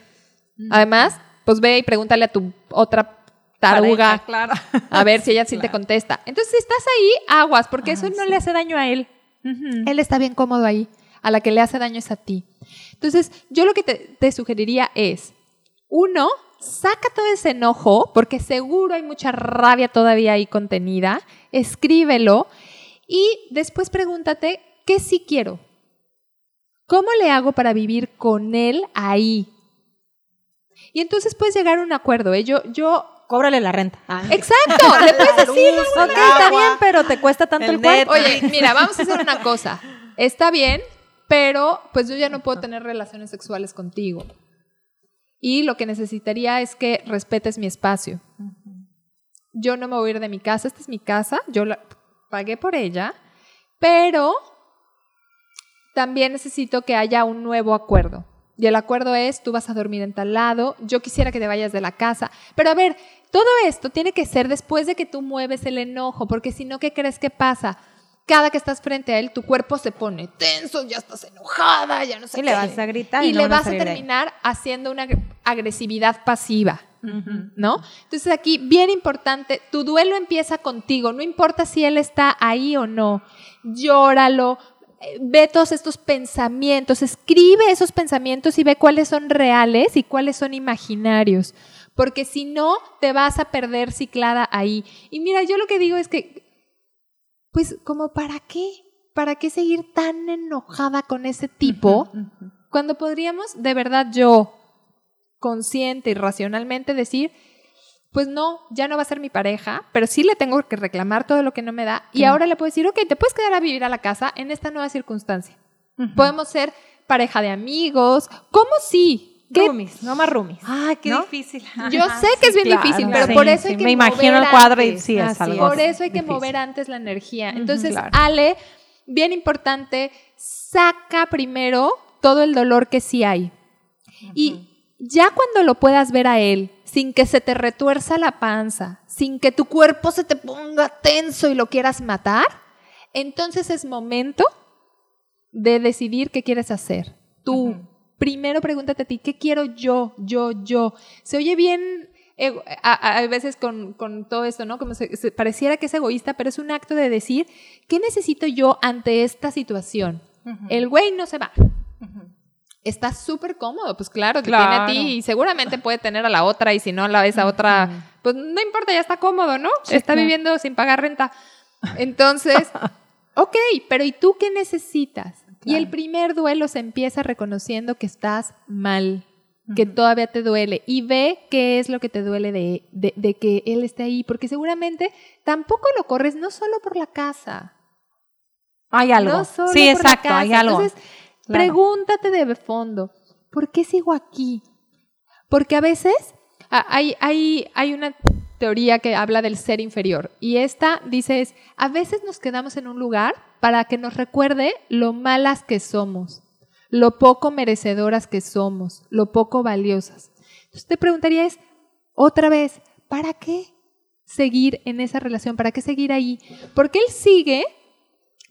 Además, 0.70 1.20
pues 1.46 1.60
ve 1.60 1.80
y 1.80 1.84
pregúntale 1.84 2.26
a 2.26 2.28
tu 2.28 2.54
otra 2.70 3.24
taruga 3.60 4.24
Pareja, 4.24 4.26
claro. 4.26 4.54
a 4.90 5.04
ver 5.04 5.22
si 5.22 5.32
ella 5.32 5.46
sí 5.48 5.58
te 5.58 5.72
contesta. 5.72 6.20
Entonces, 6.26 6.52
si 6.52 6.58
estás 6.58 6.84
ahí, 6.98 7.40
aguas, 7.40 7.68
porque 7.68 7.92
eso 7.92 8.10
no 8.10 8.26
le 8.26 8.36
hace 8.36 8.54
daño 8.54 8.78
a 8.78 8.88
él. 8.88 9.08
Él 9.44 10.00
está 10.00 10.20
bien 10.20 10.36
cómodo 10.36 10.66
ahí. 10.66 10.88
A 11.24 11.32
la 11.32 11.42
que 11.42 11.52
le 11.52 11.62
hace 11.62 11.80
daño 11.80 11.98
es 11.98 12.12
a 12.12 12.16
ti. 12.16 12.44
Entonces, 12.94 13.32
yo 13.50 13.66
lo 13.66 13.74
que 13.74 13.82
te, 13.82 13.96
te 14.20 14.32
sugeriría 14.32 14.92
es, 14.94 15.34
uno, 15.90 16.30
saca 16.60 17.10
todo 17.16 17.26
ese 17.34 17.50
enojo, 17.50 18.12
porque 18.14 18.40
seguro 18.40 18.94
hay 18.94 19.02
mucha 19.02 19.32
rabia 19.32 19.88
todavía 19.88 20.34
ahí 20.34 20.46
contenida, 20.46 21.22
escríbelo 21.52 22.48
y 23.08 23.48
después 23.50 23.90
pregúntate, 23.90 24.62
¿qué 24.86 25.00
sí 25.00 25.26
quiero? 25.28 25.60
¿Cómo 26.86 27.10
le 27.20 27.32
hago 27.32 27.54
para 27.54 27.74
vivir 27.74 28.10
con 28.18 28.54
él 28.54 28.84
ahí? 28.94 29.48
Y 30.94 31.02
entonces 31.02 31.34
puedes 31.34 31.56
llegar 31.56 31.80
a 31.80 31.82
un 31.82 31.94
acuerdo. 31.94 32.34
¿eh? 32.34 32.44
Yo, 32.44 32.62
yo 32.72 33.08
Cóbrale 33.34 33.60
la 33.62 33.72
renta. 33.72 33.98
Exacto, 34.30 35.00
le 35.04 35.14
puedes 35.16 35.36
decir, 35.48 35.74
ok, 35.80 36.12
está 36.12 36.50
bien, 36.52 36.72
pero 36.80 37.04
te 37.04 37.20
cuesta 37.20 37.48
tanto 37.48 37.66
el, 37.66 37.76
El 37.78 37.82
cuarto. 37.82 38.12
Oye, 38.12 38.42
mira, 38.52 38.76
vamos 38.76 39.00
a 39.00 39.02
hacer 39.02 39.20
una 39.20 39.42
cosa. 39.42 39.80
Está 40.18 40.52
bien, 40.52 40.84
pero 41.28 41.80
pues 41.94 42.10
yo 42.10 42.16
ya 42.16 42.30
no 42.30 42.42
puedo 42.42 42.60
tener 42.60 42.84
relaciones 42.84 43.30
sexuales 43.30 43.74
contigo. 43.74 44.26
Y 45.40 45.64
lo 45.64 45.76
que 45.76 45.86
necesitaría 45.86 46.62
es 46.62 46.76
que 46.76 47.04
respetes 47.06 47.58
mi 47.58 47.68
espacio. 47.68 48.22
Yo 49.52 49.78
no 49.78 49.88
me 49.88 49.98
voy 49.98 50.10
a 50.10 50.12
ir 50.12 50.20
de 50.20 50.30
mi 50.30 50.40
casa, 50.40 50.68
esta 50.68 50.80
es 50.80 50.90
mi 50.90 51.00
casa, 51.00 51.42
yo 51.48 51.66
la 51.66 51.80
pagué 52.30 52.58
por 52.58 52.76
ella, 52.76 53.14
pero 53.80 54.34
también 55.94 56.32
necesito 56.32 56.82
que 56.82 56.96
haya 56.96 57.24
un 57.24 57.44
nuevo 57.44 57.74
acuerdo. 57.74 58.26
Y 58.58 58.68
el 58.68 58.76
acuerdo 58.76 59.16
es, 59.16 59.42
tú 59.44 59.52
vas 59.52 59.70
a 59.70 59.74
dormir 59.74 60.02
en 60.02 60.14
tal 60.14 60.34
lado, 60.34 60.76
yo 60.80 61.02
quisiera 61.02 61.32
que 61.32 61.40
te 61.40 61.48
vayas 61.48 61.72
de 61.72 61.82
la 61.82 61.92
casa. 61.92 62.32
Pero 62.56 62.70
a 62.70 62.76
ver, 62.76 62.96
todo 63.32 63.50
esto 63.66 63.90
tiene 63.90 64.12
que 64.12 64.26
ser 64.26 64.48
después 64.48 64.86
de 64.86 64.96
que 64.96 65.06
tú 65.06 65.22
mueves 65.22 65.66
el 65.66 65.78
enojo, 65.78 66.28
porque 66.28 66.52
si 66.52 66.66
no, 66.66 66.80
¿qué 66.80 66.94
crees 66.94 67.20
que 67.20 67.30
pasa? 67.30 67.80
Cada 68.26 68.50
que 68.50 68.58
estás 68.58 68.80
frente 68.82 69.14
a 69.14 69.20
él, 69.20 69.32
tu 69.34 69.42
cuerpo 69.44 69.78
se 69.78 69.92
pone 69.92 70.30
tenso, 70.38 70.88
ya 70.88 70.98
estás 70.98 71.26
enojada, 71.26 72.04
ya 72.06 72.20
no 72.20 72.28
sé 72.28 72.40
Y 72.40 72.42
qué. 72.44 72.50
le 72.50 72.54
vas 72.56 72.78
a 72.80 72.86
gritar 72.86 73.24
y 73.26 73.30
Y, 73.30 73.34
no 73.34 73.40
le 73.40 73.46
a 73.46 73.48
vas 73.50 73.68
a 73.68 73.72
terminar 73.72 74.34
haciendo 74.44 74.92
una 74.92 75.04
agre- 75.08 75.22
agresividad 75.44 76.24
pasiva. 76.24 76.82
¿No? 77.58 77.82
Entonces 78.06 78.32
aquí, 78.32 78.58
bien 78.60 78.90
importante, 78.90 79.62
tu 79.74 79.84
duelo 79.84 80.16
empieza 80.16 80.58
contigo, 80.58 81.12
no 81.12 81.22
importa 81.22 81.66
si 81.66 81.84
él 81.84 81.98
está 81.98 82.38
ahí 82.40 82.78
o 82.78 82.88
no. 82.88 83.22
Llóralo, 83.64 84.58
eh, 85.02 85.18
ve 85.20 85.50
todos 85.52 85.72
estos 85.74 85.98
pensamientos, 85.98 87.02
escribe 87.02 87.70
esos 87.72 87.92
pensamientos 87.92 88.58
y 88.58 88.64
ve 88.64 88.78
cuáles 88.78 89.10
son 89.10 89.30
reales 89.30 89.98
y 89.98 90.04
cuáles 90.04 90.38
son 90.38 90.54
imaginarios. 90.54 91.54
Porque 91.96 92.24
si 92.24 92.46
no, 92.46 92.78
te 93.02 93.12
vas 93.12 93.38
a 93.38 93.46
perder 93.52 93.92
ciclada 93.92 94.48
ahí. 94.52 94.86
Y 95.12 95.20
mira, 95.20 95.44
yo 95.44 95.58
lo 95.58 95.68
que 95.68 95.80
digo 95.80 95.98
es 95.98 96.08
que, 96.08 96.43
pues, 97.54 97.78
como 97.84 98.12
para 98.12 98.40
qué? 98.40 98.70
¿Para 99.14 99.36
qué 99.36 99.50
seguir 99.50 99.94
tan 99.94 100.28
enojada 100.28 101.04
con 101.04 101.26
ese 101.26 101.48
tipo? 101.48 102.10
Cuando 102.70 102.98
podríamos, 102.98 103.62
de 103.62 103.74
verdad, 103.76 104.08
yo, 104.12 104.54
consciente 105.40 106.10
y 106.10 106.14
racionalmente 106.16 106.96
decir, 106.96 107.32
pues 108.12 108.28
no, 108.28 108.60
ya 108.72 108.88
no 108.88 108.96
va 108.96 109.04
a 109.04 109.06
ser 109.06 109.20
mi 109.20 109.30
pareja, 109.30 109.84
pero 109.92 110.08
sí 110.08 110.24
le 110.24 110.36
tengo 110.36 110.62
que 110.68 110.76
reclamar 110.76 111.28
todo 111.28 111.44
lo 111.44 111.52
que 111.52 111.62
no 111.62 111.74
me 111.74 111.86
da. 111.86 112.10
Y 112.12 112.24
ahora 112.24 112.46
le 112.48 112.56
puedo 112.56 112.70
decir, 112.70 112.88
ok, 112.88 113.00
te 113.08 113.16
puedes 113.16 113.34
quedar 113.34 113.54
a 113.54 113.60
vivir 113.60 113.84
a 113.84 113.90
la 113.90 114.00
casa 114.00 114.32
en 114.36 114.52
esta 114.52 114.72
nueva 114.72 114.90
circunstancia. 114.90 115.58
Podemos 116.16 116.48
ser 116.48 116.74
pareja 117.08 117.42
de 117.42 117.50
amigos. 117.50 118.30
¿Cómo 118.52 118.72
sí? 118.82 119.33
¿Qué- 119.52 119.68
Roomies, 119.68 120.04
no 120.04 120.16
más 120.16 120.30
roomies. 120.30 120.60
Ay, 120.66 120.96
qué 120.98 121.10
¿No? 121.10 121.22
difícil. 121.22 121.64
Yo 121.92 122.02
sé 122.20 122.28
que 122.42 122.48
es 122.48 122.56
bien 122.56 122.68
claro. 122.68 122.82
difícil, 122.84 123.08
pero 123.12 123.28
Sí, 123.28 123.34
por 123.34 123.48
eso 123.48 123.68
hay 123.68 123.78
que 123.78 123.84
me 123.84 123.92
imagino 123.92 124.38
el 124.38 124.50
cuadro 124.50 124.82
y 124.82 125.00
sí 125.00 125.18
es 125.18 125.40
algo 125.42 125.68
Por 125.70 125.80
eso 125.80 126.04
hay 126.04 126.10
que 126.10 126.20
difícil. 126.22 126.34
mover 126.34 126.56
antes 126.56 126.88
la 126.88 126.98
energía. 126.98 127.50
Entonces, 127.50 127.92
claro. 127.92 128.10
Ale, 128.14 128.56
bien 129.06 129.32
importante, 129.32 130.12
saca 130.36 131.28
primero 131.28 131.92
todo 132.22 132.42
el 132.44 132.54
dolor 132.56 132.88
que 132.88 133.00
sí 133.02 133.24
hay. 133.24 133.52
Y 134.34 134.70
ya 135.00 135.30
cuando 135.32 135.64
lo 135.64 135.76
puedas 135.76 136.12
ver 136.12 136.28
a 136.28 136.40
él, 136.40 136.72
sin 136.86 137.14
que 137.14 137.26
se 137.26 137.42
te 137.42 137.54
retuerza 137.54 138.18
la 138.18 138.40
panza, 138.40 139.02
sin 139.08 139.40
que 139.40 139.52
tu 139.52 139.66
cuerpo 139.66 140.12
se 140.12 140.24
te 140.24 140.36
ponga 140.36 140.90
tenso 140.90 141.50
y 141.50 141.56
lo 141.56 141.68
quieras 141.68 142.02
matar, 142.02 142.46
entonces 143.14 143.70
es 143.70 143.84
momento 143.86 144.46
de 145.52 145.80
decidir 145.80 146.32
qué 146.32 146.42
quieres 146.44 146.72
hacer. 146.72 147.16
Tú, 147.44 147.76
primero 148.24 148.62
pregúntate 148.62 149.04
a 149.04 149.06
ti, 149.06 149.18
¿qué 149.18 149.38
quiero 149.38 149.66
yo, 149.66 150.14
yo, 150.18 150.52
yo? 150.64 150.94
Se 151.24 151.36
oye 151.36 151.58
bien, 151.58 152.10
ego- 152.38 152.64
a, 152.82 153.22
veces 153.28 153.58
con, 153.58 153.92
con 153.92 154.24
todo 154.30 154.46
esto, 154.46 154.64
¿no? 154.64 154.78
Como 154.80 154.94
se, 154.96 155.18
se- 155.18 155.30
pareciera 155.34 155.76
que 155.76 155.88
es 155.88 155.94
egoísta, 155.94 156.36
pero 156.36 156.48
es 156.48 156.58
un 156.58 156.72
acto 156.72 156.96
de 156.96 157.10
decir, 157.10 157.48
¿qué 157.90 158.00
necesito 158.00 158.48
yo 158.48 158.80
ante 158.82 159.26
esta 159.26 159.52
situación? 159.52 160.22
El 160.70 160.88
güey 160.88 161.12
no 161.12 161.26
se 161.26 161.38
va. 161.38 161.52
Está 162.86 163.14
súper 163.14 163.58
cómodo, 163.58 163.98
pues 163.98 164.10
claro, 164.10 164.42
te 164.42 164.48
Claro. 164.48 164.70
tiene 164.70 164.84
a 164.84 164.86
ti 165.06 165.16
y 165.18 165.22
seguramente 165.22 165.78
puede 165.78 165.98
tener 165.98 166.26
a 166.26 166.30
la 166.30 166.46
otra 166.46 166.74
y 166.74 166.80
si 166.80 166.94
no 166.94 167.10
la 167.10 167.28
esa 167.28 167.46
otra, 167.46 167.90
pues 168.22 168.36
no 168.36 168.62
importa, 168.62 168.94
ya 168.94 169.02
está 169.02 169.18
cómodo, 169.18 169.58
¿no? 169.58 169.70
está 169.90 170.16
viviendo 170.16 170.58
sin 170.60 170.76
pagar 170.76 171.02
renta. 171.02 171.34
Entonces, 171.98 172.70
ok, 173.36 173.56
pero 173.90 174.06
¿y 174.06 174.14
tú 174.14 174.38
qué 174.40 174.50
necesitas? 174.50 175.43
Y 175.66 175.76
el 175.76 175.90
primer 175.90 176.34
duelo 176.36 176.68
se 176.68 176.80
empieza 176.80 177.24
reconociendo 177.24 177.96
que 177.96 178.06
estás 178.06 178.54
mal, 178.68 179.26
que 179.76 179.86
todavía 179.86 180.28
te 180.28 180.44
duele 180.44 180.84
y 180.86 181.02
ve 181.04 181.40
qué 181.50 181.80
es 181.80 181.88
lo 181.90 182.00
que 182.00 182.10
te 182.10 182.22
duele 182.22 182.52
de, 182.52 182.88
de- 182.92 183.14
de 183.16 183.34
que 183.36 183.64
él 183.66 183.84
esté 183.84 184.04
ahí, 184.04 184.24
porque 184.24 184.48
seguramente 184.48 185.12
tampoco 185.44 185.88
lo 185.98 186.04
corres 186.06 186.36
no 186.36 186.52
solo 186.52 186.80
por 186.84 186.96
la 186.98 187.08
casa, 187.08 187.74
Hay 188.90 189.12
algo. 189.12 189.32
no 189.32 189.46
solo 189.46 189.70
sí, 189.70 189.90
por 189.94 190.04
la 190.04 190.10
exacto, 190.12 190.34
hay 190.34 190.50
casa. 190.50 190.60
algo. 190.60 190.82
Entonces, 190.82 191.02
Claro. 191.46 191.64
pregúntate 191.64 192.30
de 192.32 192.56
fondo, 192.56 193.12
¿por 193.52 193.70
qué 193.72 193.84
sigo 193.84 194.14
aquí? 194.14 194.62
Porque 195.50 195.76
a 195.76 195.82
veces 195.82 196.14
hay, 196.70 197.16
hay, 197.20 197.68
hay 197.74 197.94
una 197.94 198.16
teoría 198.60 199.00
que 199.00 199.14
habla 199.16 199.42
del 199.42 199.58
ser 199.58 199.82
inferior 199.82 200.32
y 200.40 200.58
esta 200.58 201.02
dice 201.06 201.42
es, 201.42 201.54
a 201.76 201.90
veces 201.90 202.22
nos 202.26 202.40
quedamos 202.40 202.78
en 202.78 202.88
un 202.88 202.98
lugar 202.98 203.36
para 203.64 203.86
que 203.86 203.98
nos 203.98 204.16
recuerde 204.16 204.74
lo 204.90 205.14
malas 205.14 205.64
que 205.64 205.80
somos, 205.80 206.44
lo 206.90 207.18
poco 207.18 207.50
merecedoras 207.50 208.28
que 208.28 208.42
somos, 208.42 209.04
lo 209.10 209.32
poco 209.32 209.64
valiosas. 209.64 210.34
Entonces 210.66 210.86
te 210.86 210.98
preguntaría 210.98 211.46
es, 211.46 211.58
otra 212.14 212.50
vez, 212.50 212.82
¿para 213.08 213.34
qué 213.34 213.68
seguir 214.26 214.82
en 214.84 215.00
esa 215.00 215.22
relación? 215.22 215.56
¿Para 215.56 215.72
qué 215.72 215.80
seguir 215.80 216.12
ahí? 216.12 216.40
Porque 216.76 217.00
él 217.00 217.06
sigue 217.08 217.64